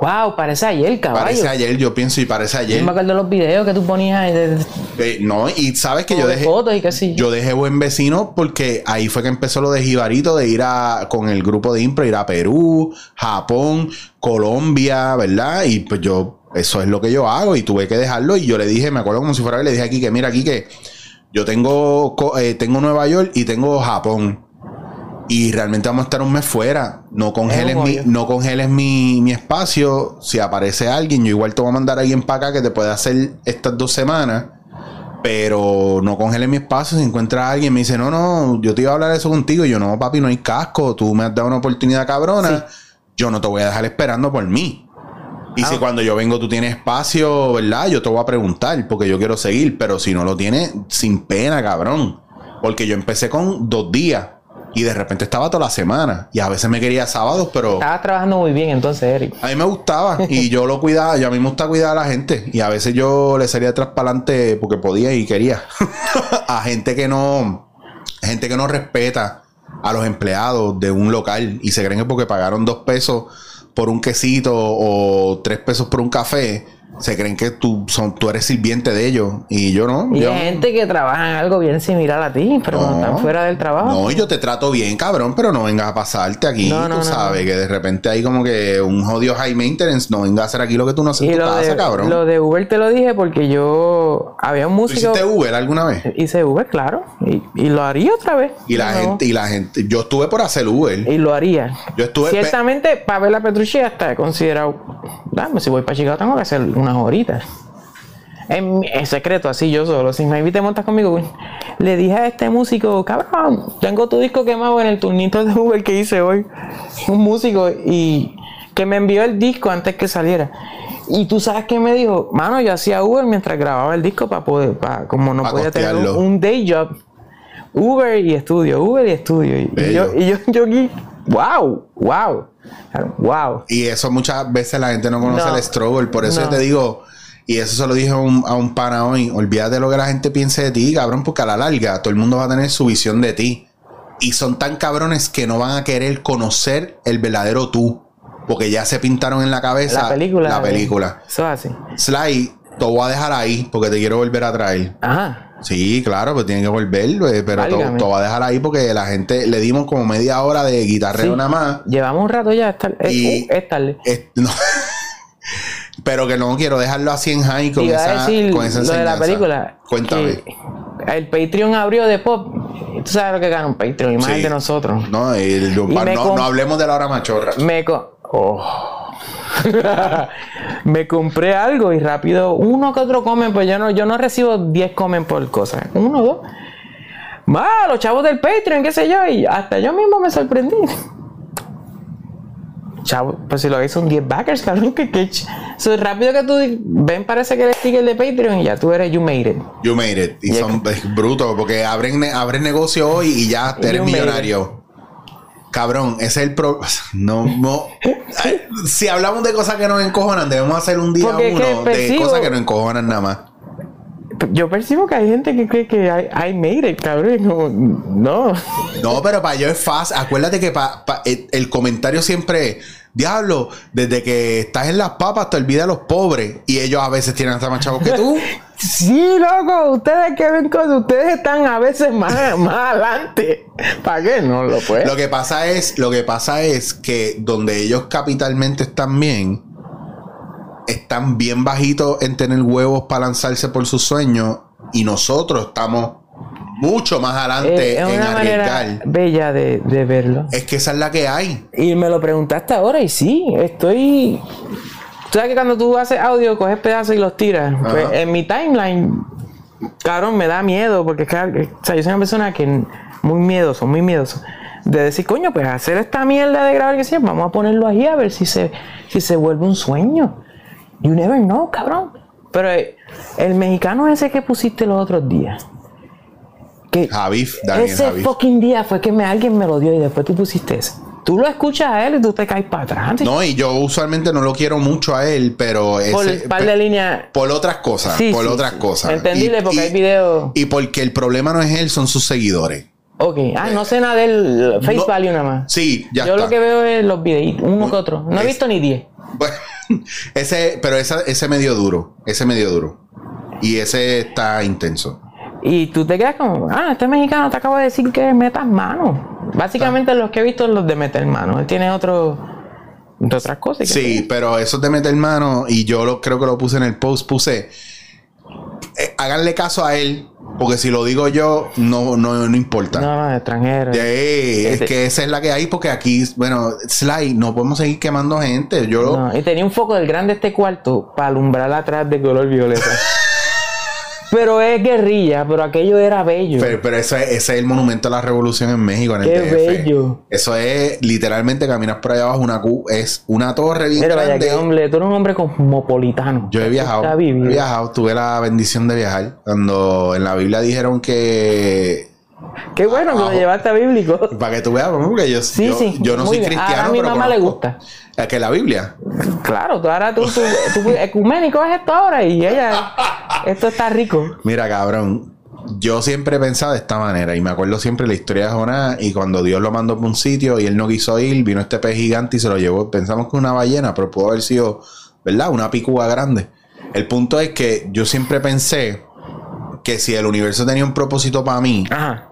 [0.00, 1.24] Wow, parece ayer, caballo.
[1.24, 2.82] Parece ayer, yo pienso, y parece Yo ayer.
[2.82, 4.64] me acuerdo de los videos que tú ponías ahí de, de-
[4.98, 7.26] Eh, no, y sabes que yo de dejé, fotos y qué sé yo.
[7.26, 11.06] yo dejé buen vecino porque ahí fue que empezó lo de Jibarito de ir a
[11.10, 15.64] con el grupo de impro, ir a Perú, Japón, Colombia, ¿verdad?
[15.64, 18.56] Y pues yo, eso es lo que yo hago y tuve que dejarlo y yo
[18.58, 20.68] le dije, me acuerdo como si fuera que le dije aquí que mira aquí que
[21.32, 24.45] yo tengo, eh, tengo Nueva York y tengo Japón.
[25.28, 27.02] Y realmente vamos a estar un mes fuera.
[27.10, 28.02] No congeles, mi, hoyo.
[28.06, 30.18] no congeles mi, mi espacio.
[30.20, 32.70] Si aparece alguien, yo igual te voy a mandar a alguien para acá que te
[32.70, 34.46] pueda hacer estas dos semanas.
[35.22, 36.96] Pero no congeles mi espacio.
[36.98, 39.64] Si encuentras a alguien, me dice, no, no, yo te iba a hablar eso contigo.
[39.64, 40.94] Y yo, no, papi, no hay casco.
[40.94, 42.66] Tú me has dado una oportunidad cabrona.
[43.16, 44.88] Yo no te voy a dejar esperando por mí.
[45.56, 45.68] Y Ah.
[45.68, 47.88] si cuando yo vengo tú tienes espacio, ¿verdad?
[47.88, 49.76] Yo te voy a preguntar porque yo quiero seguir.
[49.78, 52.20] Pero si no lo tienes, sin pena, cabrón.
[52.62, 54.28] Porque yo empecé con dos días.
[54.76, 56.28] Y de repente estaba toda la semana.
[56.34, 57.74] Y a veces me quería sábados, pero...
[57.74, 59.34] Estabas trabajando muy bien entonces, Eric.
[59.40, 61.16] A mí me gustaba y yo lo cuidaba.
[61.16, 62.50] Y a mí me gusta cuidar a la gente.
[62.52, 65.62] Y a veces yo le salía atrás para adelante porque podía y quería.
[66.46, 67.70] a gente que no.
[68.20, 69.44] Gente que no respeta
[69.82, 73.24] a los empleados de un local y se creen que porque pagaron dos pesos
[73.72, 76.66] por un quesito o tres pesos por un café,
[76.98, 79.32] se creen que tú, son, tú eres sirviente de ellos.
[79.48, 80.14] Y yo no.
[80.14, 82.96] Y yo, hay gente que trabaja en algo bien similar a ti, pero No.
[82.96, 83.90] están fuera del trabajo.
[83.90, 86.68] No, y yo te trato bien, cabrón, pero no vengas a pasarte aquí.
[86.70, 90.08] No, no, tú sabes que de repente hay como que un jodido high maintenance.
[90.10, 92.08] No vengas a hacer aquí lo que tú no haces en tu casa, de, cabrón.
[92.10, 95.12] lo de Uber te lo dije porque yo había un ¿Tú músico.
[95.12, 96.02] hiciste Uber alguna vez?
[96.16, 97.04] Hice Uber, claro.
[97.24, 98.52] Y, y lo haría otra vez.
[98.66, 100.98] Y la gente, y la gente, yo estuve por hacer Uber.
[101.08, 101.74] Y lo haría.
[101.96, 104.74] Yo estuve Ciertamente, para ver la Petrucci hasta he considerado.
[105.30, 107.44] Dame, si voy para Chicago tengo que hacer unas horitas.
[108.48, 110.12] En, secreto, así yo solo.
[110.12, 111.20] Si me te montas conmigo.
[111.78, 115.82] Le dije a este músico, cabrón, tengo tu disco quemado en el turnito de Uber
[115.82, 116.46] que hice hoy.
[117.08, 118.36] Un músico y
[118.74, 120.50] que me envió el disco antes que saliera.
[121.08, 124.44] Y tú sabes qué me dijo, mano, yo hacía Uber mientras grababa el disco para
[124.44, 126.96] poder, para, como no Pa' podía tener un, day job.
[127.72, 129.58] Uber y estudio, Uber y estudio.
[129.58, 130.64] Y, yo, y yo,
[131.26, 132.46] wow, wow,
[133.18, 133.64] wow.
[133.68, 135.56] Y eso muchas veces la gente no conoce No.
[135.56, 136.06] el struggle.
[136.08, 136.46] Por eso No.
[136.46, 137.04] yo te digo,
[137.46, 140.06] y eso se lo dije a un, a un pana hoy, olvídate lo que la
[140.06, 142.70] gente piense de ti, cabrón, porque a la larga todo el mundo va a tener
[142.70, 143.68] su visión de ti.
[144.20, 148.02] Y son tan cabrones que no van a querer conocer el verdadero tú.
[148.48, 150.48] Porque ya se pintaron en la cabeza La película.
[150.48, 151.22] La película.
[151.28, 151.76] Eso es así.
[151.96, 154.96] Sly, te voy a dejar ahí porque te quiero volver a traer.
[155.00, 155.45] Ajá.
[155.62, 159.06] Sí, claro, pues tiene que volver, eh, pero te voy a dejar ahí porque la
[159.06, 161.36] gente le dimos como media hora de guitarreo Sí.
[161.36, 161.80] nada más.
[161.86, 163.96] Llevamos un rato ya, es, tar- es- Y- es tarde.
[164.04, 164.50] Es- no.
[166.04, 168.92] Pero que no quiero dejarlo así en high con esa, decir con esa lo de
[168.92, 169.24] la enseñanza.
[169.24, 169.78] película.
[169.88, 170.42] Cuéntame.
[171.06, 172.52] El Patreon abrió de pop.
[173.04, 174.32] Tú sabes lo que gana un Patreon, y más Sí.
[174.32, 175.08] el de nosotros.
[175.08, 177.52] No, el- no, hablemos de la hora machorra.
[177.58, 177.84] Me
[178.30, 178.95] oh.
[180.84, 184.58] me compré algo y rápido uno que otro comen, pues yo no, yo no recibo
[184.58, 185.88] 10 comen por cosa.
[185.94, 186.38] Uno, dos.
[187.46, 190.76] Más, los chavos del Patreon, qué sé yo, y hasta yo mismo me sorprendí.
[193.04, 195.30] Chavo, pues si lo que son 10 backers, cabrón, que, que
[195.76, 196.54] so, rápido que tú
[196.84, 199.56] ven, parece que el sticker de Patreon y ya tú eres you made it.
[199.84, 200.38] You made it.
[200.42, 204.75] Y Y son es brutos porque abren, abren negocio hoy y ya eres millonario.
[205.76, 206.80] Cabrón, ese es el pro.
[207.12, 207.44] No,
[208.86, 212.40] Si hablamos de cosas que nos encojonan, debemos hacer un día Porque uno de cosas
[212.40, 213.38] que nos encojonan nada más.
[214.52, 217.38] Yo percibo que hay gente que cree que I, I made it, cabrón.
[217.46, 218.52] como, no.
[219.02, 220.16] No, pero para yo es fácil.
[220.18, 222.84] Acuérdate que pa- pa- el, el comentario siempre es,
[223.16, 226.58] diablo, desde que estás en las papas te olvidas los pobres.
[226.66, 228.36] Y ellos a veces tienen hasta más chavos que tú.
[228.78, 233.66] Sí, loco, ustedes que ven cosas, ustedes están a veces más, más adelante.
[234.04, 235.08] ¿Para qué no lo pueden?
[235.08, 239.64] Lo que pasa es, lo que pasa es que donde ellos capitalmente están bien,
[240.86, 244.58] están bien bajitos en tener huevos para lanzarse por sus sueños.
[244.92, 246.25] Y nosotros estamos
[246.76, 249.02] mucho más adelante es en una arriesgar.
[249.04, 250.46] bella de, de verlo.
[250.52, 251.66] Es que esa es la que hay.
[251.72, 254.40] Y me lo preguntaste ahora y sí, estoy...
[255.30, 257.74] Tú sabes que cuando tú haces audio, coges pedazos y los tiras.
[257.90, 259.24] Pues en mi timeline,
[260.02, 262.82] cabrón, me da miedo porque es que, o sea, yo soy una persona que
[263.22, 264.42] muy miedoso, muy miedoso.
[264.84, 268.06] De decir, coño, pues hacer esta mierda de grabar que sea, vamos a ponerlo ahí
[268.06, 268.70] a ver si se,
[269.08, 270.44] si se vuelve un sueño.
[271.00, 272.12] You never know, cabrón.
[272.52, 272.96] Pero eh,
[273.36, 275.66] el mexicano ese que pusiste los otros días.
[277.02, 278.24] Que Javif, Daniel ese Javif.
[278.24, 280.92] fucking día fue que me, alguien me lo dio y después tú pusiste ese.
[281.24, 283.20] Tú lo escuchas a él y tú te caes para atrás.
[283.22, 286.64] No, y yo usualmente no lo quiero mucho a él, pero ese, por un par
[286.64, 287.24] de líneas.
[287.32, 288.78] por otras cosas, Sí, por sí, otras sí.
[288.78, 289.10] cosas.
[289.10, 290.50] Entendible, Y- porque y- hay videos.
[290.54, 292.86] Y porque el problema no es él, son sus seguidores.
[293.18, 293.38] Ok.
[293.56, 295.06] Ah, no sé nada del face No.
[295.06, 295.72] value nada más.
[295.72, 296.44] Sí, ya Yo está.
[296.44, 298.22] lo que veo es los videitos, uno que otro.
[298.22, 299.04] No he Es- visto ni 10.
[299.34, 299.54] Bueno,
[300.34, 303.00] ese, pero esa- ese medio duro, ese medio duro.
[303.62, 305.20] Y ese está intenso.
[305.68, 309.50] Y tú te quedas como, ah, este mexicano te acabo de decir que metas mano.
[309.52, 311.58] Básicamente los que he visto son los de meter mano.
[311.58, 312.38] Él tiene otro,
[313.18, 313.88] de otras cosas.
[313.88, 316.84] Sí, pero eso te mete el mano y yo lo, creo que lo puse en
[316.84, 317.68] el post, puse,
[318.96, 323.00] eh, háganle caso a él, porque si lo digo yo, no, no, no importa.
[323.00, 323.90] No, no, extranjero.
[323.92, 327.78] Eh, es Este- que esa es la que hay, porque aquí, bueno, Sly, no podemos
[327.78, 328.86] seguir quemando gente.
[328.86, 332.46] Yo, No, y tenía un foco del grande este cuarto para alumbrar atrás de color
[332.46, 332.86] violeta.
[334.30, 336.58] pero es guerrilla, pero aquello era bello.
[336.60, 339.40] Pero, pero ese, ese es el monumento a la revolución en México, en el Qué
[339.40, 339.52] DF.
[339.52, 340.18] bello.
[340.30, 344.38] Eso es literalmente caminas por allá abajo una Q, es una torre bien Mira, vaya,
[344.38, 346.48] que hombre, tú eres un hombre cosmopolitano.
[346.50, 349.38] Yo he viajado, he viajado, tuve la bendición de viajar.
[349.44, 352.15] Cuando en la Biblia dijeron que
[352.74, 354.18] Qué bueno que lo llevaste a bíblico.
[354.38, 355.08] para que tú veas, ¿no?
[355.08, 355.98] porque yo, Sí, yo, sí.
[356.00, 356.50] yo no Muy soy bien.
[356.52, 357.78] cristiano, Ahora a mi pero mamá le gusta.
[358.16, 358.96] ¿Es que la Biblia?
[359.42, 360.40] Claro, tú ahora tú, tú,
[360.74, 362.92] tú- ecuménico es esto ahora y ella,
[363.46, 364.36] esto está rico.
[364.44, 365.34] Mira, cabrón.
[365.78, 368.98] Yo siempre he pensado de esta manera y me acuerdo siempre la historia de Jonás
[369.00, 371.80] y cuando Dios lo mandó por un sitio y él no quiso ir, vino este
[371.80, 372.88] pez gigante y se lo llevó.
[372.88, 374.80] Pensamos que una ballena, pero pudo haber sido,
[375.24, 375.50] ¿verdad?
[375.50, 376.48] Una picúa grande.
[376.94, 379.02] El punto es que yo siempre pensé
[379.82, 382.28] que si el universo tenía un propósito para mí, Ajá.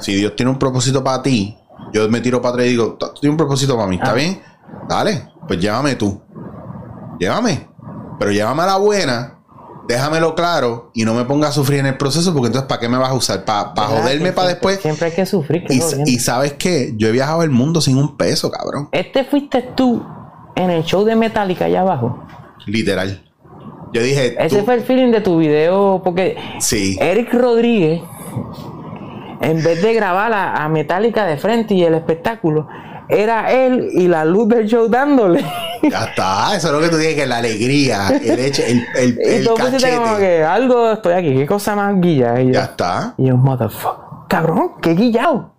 [0.00, 1.56] Si Dios tiene un propósito para ti,
[1.92, 4.14] yo me tiro para atrás y digo, tú tienes un propósito para mí, ¿está Ah.
[4.14, 4.40] bien?
[4.88, 6.20] Dale, pues llévame tú.
[7.18, 7.68] Llévame.
[8.18, 9.38] Pero llévame a la buena,
[9.88, 12.88] déjamelo claro y no me ponga a sufrir en el proceso porque entonces ¿para qué
[12.88, 13.44] me vas a usar?
[13.44, 13.88] ¿Para ¿Verdad?
[14.02, 14.78] joderme para después?
[14.80, 15.64] Siempre hay que sufrir.
[15.64, 18.88] que Y, y sabes qué, yo he viajado el mundo sin un peso, cabrón.
[18.92, 20.04] Este fuiste tú
[20.54, 22.18] en el show de Metallica allá abajo.
[22.66, 23.26] Literal.
[23.92, 26.96] Yo dije, Ese tú- fue el feeling de tu video, porque sí.
[27.00, 28.02] Eric Rodríguez,
[29.40, 32.68] en vez de grabar a, a Metallica de frente y el espectáculo,
[33.08, 35.44] era él y la luz del show dándole.
[35.82, 39.40] Ya está, eso es lo que tú dices, que la alegría, el hecho, el, el,
[39.42, 40.20] y tú pusiste como cachete.
[40.26, 42.40] que algo estoy aquí, qué cosa más guilla.
[42.40, 43.14] Y yo, Ya está.
[43.16, 45.54] y yo motherfucker, cabrón, qué guillado.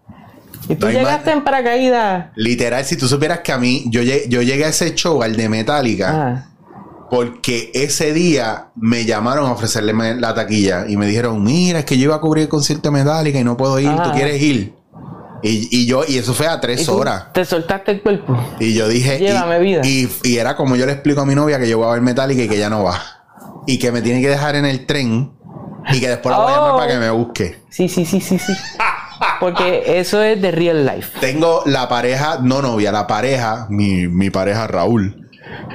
[0.69, 2.27] Y tú No llegaste en paracaídas.
[2.35, 5.35] Literal, si tú supieras que a mí, yo llegué, yo llegué a ese show, al
[5.35, 6.45] de Metallica, Ah,
[7.11, 11.97] porque ese día me llamaron a ofrecerle la taquilla y me dijeron, mira, es que
[11.97, 14.13] yo iba a cubrir el concierto de Metallica y no puedo ir, ¿tú Ah.
[14.15, 14.73] quieres ir?
[15.43, 17.33] Y, y yo, y eso fue a y tres horas.
[17.33, 18.37] Te soltaste el cuerpo.
[18.59, 19.81] Y yo dije, y- Llévame vida.
[19.83, 22.01] Y, y era como yo le explico a mi novia que yo voy a ver
[22.01, 22.97] Metallica y que ella no va.
[23.67, 25.33] Y que me tiene que dejar en el tren
[25.91, 26.77] y que después la voy a llamar Oh.
[26.77, 27.61] para que me busque.
[27.69, 28.53] Sí, sí, sí, sí, sí.
[29.39, 31.19] Porque eso es de real life.
[31.19, 35.20] Tengo la pareja, no novia, la pareja, mi, mi pareja Raúl.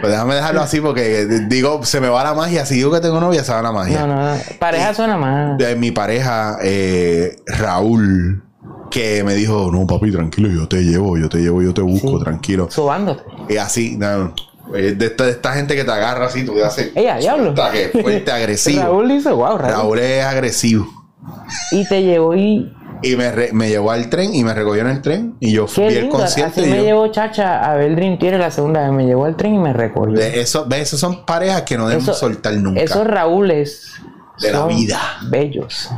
[0.01, 2.67] Pues déjame dejarlo así porque digo, se me va la magia.
[2.67, 4.01] Si digo que tengo novia, se va la magia.
[4.07, 4.41] No, no, no.
[4.59, 5.57] Pareja suena mal.
[5.59, 8.43] De mi pareja, eh, Raúl,
[8.91, 12.19] que me dijo, no, papi, tranquilo, yo te llevo, yo te llevo, yo te busco,
[12.19, 12.25] Sí.
[12.25, 12.69] tranquilo.
[12.71, 13.23] Sobándote.
[13.49, 14.33] Y así, no,
[14.73, 17.55] de, esta, de esta gente que te agarra así, tú te haces Ella, diablo.
[17.73, 18.83] que fuerte, agresivo.
[18.83, 19.73] Raúl dice, wow, Raúl.
[19.73, 20.87] Raúl es agresivo.
[21.73, 22.73] Y te llevó y.
[23.03, 25.67] Y me, re- me llevó al tren y me recogió en el tren y yo
[25.67, 26.61] fui el concierto.
[26.61, 28.93] Así y me yo- llevó Chacha a ver Dream Theater la segunda vez.
[28.93, 30.19] Me llevó al tren y me recogió.
[30.21, 30.67] eso.
[30.71, 32.81] Esas son parejas que no debemos Eso- soltar nunca.
[32.81, 33.93] Esos Raúles.
[34.41, 35.01] De la vida.
[35.31, 35.91] Bellos.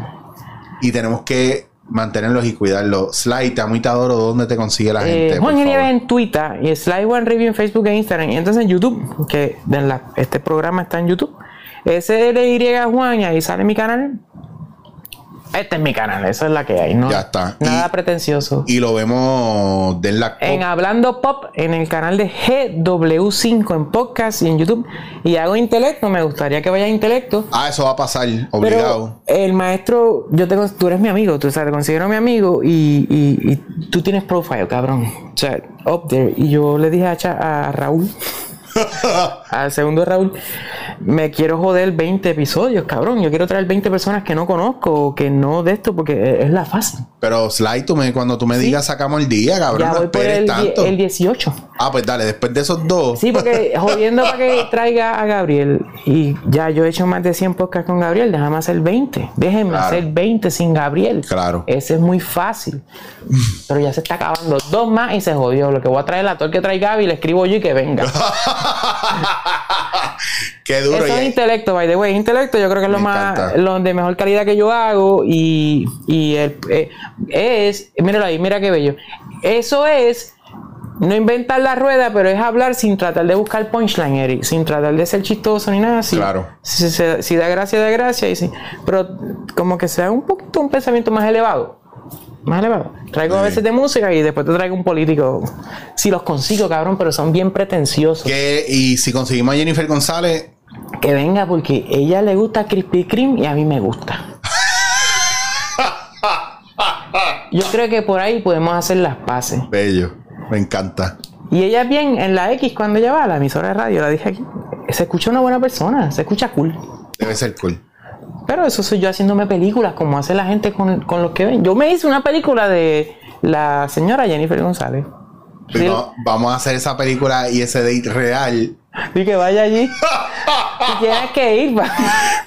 [0.80, 3.16] Y tenemos que mantenerlos y cuidarlos.
[3.16, 4.14] Sly, te amo y te adoro.
[4.16, 5.38] ¿Dónde te consigue la Eh, gente?
[5.38, 8.30] Juan Nieves en Twitter y Slide One Review en Facebook e Instagram.
[8.30, 11.34] Y entonces en YouTube, que la- este programa está en YouTube.
[11.84, 14.20] SLY Juan y ahí sale mi canal.
[15.54, 17.10] Este es mi canal, esa es la que hay, ¿no?
[17.10, 17.56] Ya está.
[17.60, 18.64] Nada Y- pretencioso.
[18.66, 24.42] Y lo vemos de la En Hablando Pop, en el canal de GW5 en podcast
[24.42, 24.86] y en YouTube.
[25.24, 27.46] Y hago intelecto, me gustaría que vaya a intelecto.
[27.52, 29.20] Ah, eso va a pasar, obligado.
[29.26, 32.62] Pero el maestro, yo tengo, tú eres mi amigo, tú sabes, te considero mi amigo
[32.62, 33.56] y, y- y
[33.90, 35.04] tú tienes profile, cabrón.
[35.06, 36.34] O sea, up there.
[36.36, 38.08] Y yo le dije a, Cha- a Raúl,
[39.50, 40.32] al segundo Raúl,
[41.00, 43.20] me quiero joder 20 episodios, cabrón.
[43.22, 46.50] Yo quiero traer 20 personas que no conozco o que no de esto porque es
[46.50, 47.00] la fácil.
[47.20, 50.08] Pero Sly, tú me, cuando tú me digas sacamos el día, cabrón, Ya no voy
[50.08, 50.84] por el, tanto.
[50.84, 51.52] el 18.
[51.80, 53.18] Ah, pues dale, después de esos dos.
[53.18, 55.84] Sí, porque jodiendo para que traiga a Gabriel.
[56.06, 58.30] Y ya yo he hecho más de 100 podcasts con Gabriel.
[58.32, 59.30] Déjame hacer 20.
[59.36, 59.86] Déjenme Claro.
[59.86, 61.24] hacer 20 sin Gabriel.
[61.28, 61.64] Claro.
[61.66, 62.82] Ese es muy fácil.
[63.66, 64.58] Pero ya se está acabando.
[64.70, 65.70] Dos más y se jodió.
[65.70, 68.04] Lo que voy a traer el que trae Gaby, le escribo yo y que venga.
[70.64, 71.04] Qué duro.
[71.04, 72.14] Eso es intelecto, by the way.
[72.14, 73.56] Intelecto yo creo que es lo Me más, encanta.
[73.58, 75.22] lo de mejor calidad que yo hago.
[75.24, 76.90] Y, y el- eh,
[77.28, 78.96] es, míralo ahí, mira qué bello.
[79.42, 80.34] Eso es
[81.00, 84.42] no inventar la rueda, pero es hablar sin tratar de buscar punchline, Eric.
[84.42, 86.02] Sin tratar de ser chistoso ni nada.
[86.02, 86.46] Si, Claro.
[86.62, 88.28] Si, si- si da gracia, da gracia.
[88.28, 88.50] Y si,
[88.84, 89.08] pero
[89.56, 91.77] como que sea un poquito un pensamiento más elevado.
[92.44, 92.92] Más elevado.
[93.12, 95.42] Traigo a veces de música y después te traigo un político.
[95.96, 98.24] Si los consigo, cabrón, pero son bien pretenciosos.
[98.24, 100.50] que- y si conseguimos a Jennifer González,
[101.00, 104.38] Que venga porque ella le gusta Krispy Kreme y a mí me gusta.
[107.50, 109.60] Yo creo que por ahí podemos hacer las paces.
[109.70, 110.12] bello.
[110.50, 111.18] Me encanta.
[111.50, 114.08] Y ella bien en la X cuando ella va a la emisora de radio, la
[114.10, 114.44] dije aquí.
[114.90, 116.74] Se escucha una buena persona, se escucha cool.
[117.18, 117.80] Debe ser cool.
[118.48, 121.62] Pero eso soy yo haciéndome películas como hace la gente con, con los que ven.
[121.62, 125.04] Yo me hice una película de la señora Jennifer González.
[125.70, 125.86] Sí.
[125.86, 128.74] va- vamos a hacer esa película y ese date real.
[129.14, 129.82] Y que vaya allí.
[130.96, 131.76] y tienes que ir.
[131.76, 131.92] pa.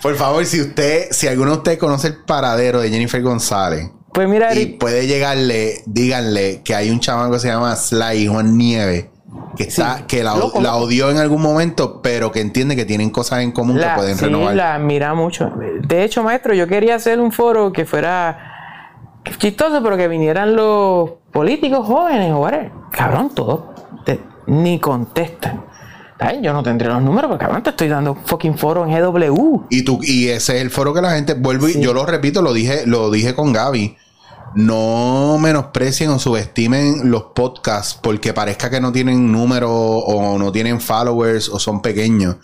[0.02, 4.28] Por favor, si usted, si alguno de ustedes conoce el paradero de Jennifer González Pues
[4.28, 9.12] mira, y puede llegarle, díganle que hay un chamaco que se llama Sly Juan Nieve
[9.56, 12.86] que está, Sí, que la, loco, la odió en algún momento, pero que entiende que
[12.86, 14.56] tienen cosas en común La, que pueden sí, renovar.
[14.56, 15.52] la admira mucho.
[15.82, 21.12] De hecho, maestro, yo quería hacer un foro que fuera chistoso, pero que vinieran los
[21.32, 22.34] políticos jóvenes.
[22.91, 23.62] Cabrón, todos
[24.06, 25.66] te- ni contestan.
[26.20, 29.64] Ay, Yo no tendré los números, porque cabrón, te estoy dando fucking foro en GW.
[29.72, 31.82] Y tú, y ese es el foro que la gente vuelvo y Sí.
[31.82, 33.98] yo lo repito, lo dije, lo dije con Gaby.
[34.56, 40.82] No menosprecien o subestimen los podcasts porque parezca que no tienen números o no tienen
[40.82, 42.36] followers o son pequeños.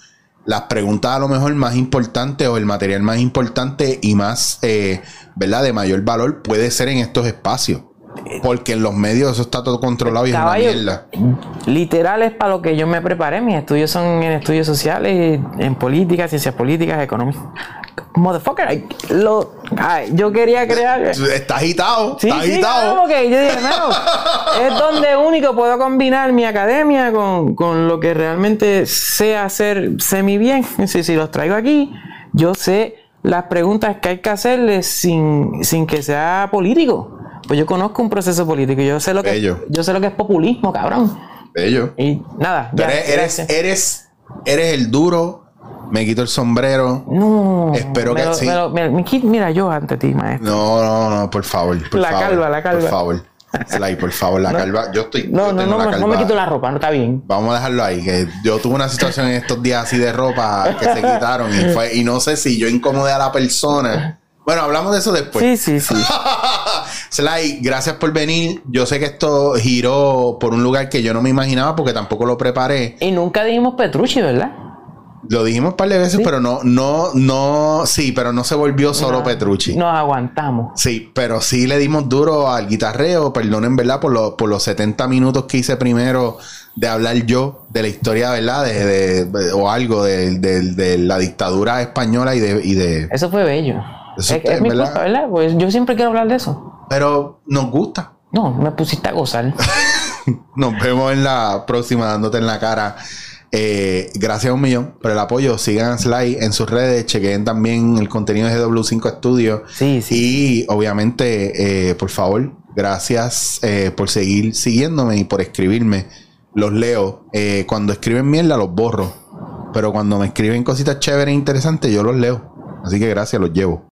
[0.45, 5.01] Las preguntas a lo mejor más importantes o el material más importante y más, eh,
[5.35, 5.63] ¿verdad?
[5.63, 7.81] De mayor valor puede ser en estos espacios.
[8.43, 11.05] Porque en los medios eso está todo controlado y es una mierda.
[11.65, 13.41] literal es para lo que yo me preparé.
[13.41, 17.35] Mis estudios son en estudios sociales, en política, ciencias políticas, economía.
[18.15, 19.53] Motherfucker, lo,
[20.13, 21.01] yo quería crear.
[21.03, 23.05] Está agitado, Sí, está sí, agitado.
[23.05, 28.13] claro, yo dije, no, es donde único puedo combinar mi academia con, con lo que
[28.15, 30.65] realmente sé hacer semi bien.
[30.87, 31.93] Si, si los traigo aquí,
[32.33, 37.16] yo sé las preguntas que hay que hacerles sin, sin que sea político.
[37.47, 39.65] Pues yo conozco un proceso político, yo sé lo que Bello.
[39.69, 41.17] yo sé lo que es populismo, cabrón.
[41.53, 41.93] Bello.
[41.97, 42.85] Y nada, ya.
[42.89, 44.09] Eres, eres, eres,
[44.45, 45.43] eres el duro.
[45.89, 47.05] Me quito el sombrero.
[47.09, 47.71] No.
[47.73, 48.45] Espero que lo- sí.
[48.45, 50.49] lo- qui- mira, yo ante ti, maestro.
[50.51, 51.77] No, no, no, por favor.
[51.89, 52.81] Por La favor, calva, la calva.
[52.81, 53.23] Por favor.
[53.69, 54.57] Sly, por favor, la No.
[54.57, 54.91] calva.
[54.91, 55.29] Yo estoy.
[55.31, 57.23] No, yo no, no, la no me quito la ropa, no está bien.
[57.25, 58.03] Vamos a dejarlo ahí.
[58.03, 61.73] Que yo tuve una situación en estos días así de ropa que se quitaron y
[61.73, 64.19] fue, y no sé si yo incomodé a la persona.
[64.47, 65.43] Bueno, hablamos de eso después.
[65.43, 65.93] Sí, sí, sí.
[67.09, 68.63] Sly, gracias por venir.
[68.69, 72.25] Yo sé que esto giró por un lugar que yo no me imaginaba porque tampoco
[72.25, 72.95] lo preparé.
[73.01, 74.51] Y nunca dijimos Petrucci, ¿verdad?
[75.27, 78.93] Lo dijimos un par de veces, pero no, no, no, sí, pero no se volvió
[78.93, 79.75] solo No, Petrucci.
[79.75, 80.79] Nos aguantamos.
[80.79, 83.99] Sí, pero sí le dimos duro al guitarreo, perdonen, ¿verdad?
[83.99, 86.37] Por, lo- por los 70 minutos que hice primero
[86.77, 88.63] de hablar yo de la historia, ¿verdad?
[88.63, 93.09] De, de- o algo de, de- de la dictadura española y de, y de...
[93.11, 93.83] Eso fue bello.
[94.17, 94.85] Eso es, mi verdad.
[94.85, 95.29] culpa, ¿verdad?
[95.29, 96.85] Pues yo siempre quiero hablar de eso.
[96.89, 98.13] Pero nos gusta.
[98.31, 99.53] No, me pusiste a gozar.
[100.55, 102.97] Nos vemos en la próxima dándote en la cara.
[103.51, 105.57] Eh, gracias a un millón por el apoyo.
[105.57, 107.05] Sigan a Sly en sus redes.
[107.05, 109.63] Chequen también el contenido de GW5 Studio.
[109.69, 110.65] Sí, sí.
[110.65, 116.07] Y obviamente, eh, por favor, gracias eh, por seguir siguiéndome y por escribirme.
[116.53, 117.25] Los leo.
[117.31, 119.13] Eh, cuando escriben mierda, los borro.
[119.73, 122.53] Pero cuando me escriben cositas chéveres e interesantes, yo los leo.
[122.83, 123.87] Así que gracias, los llevo.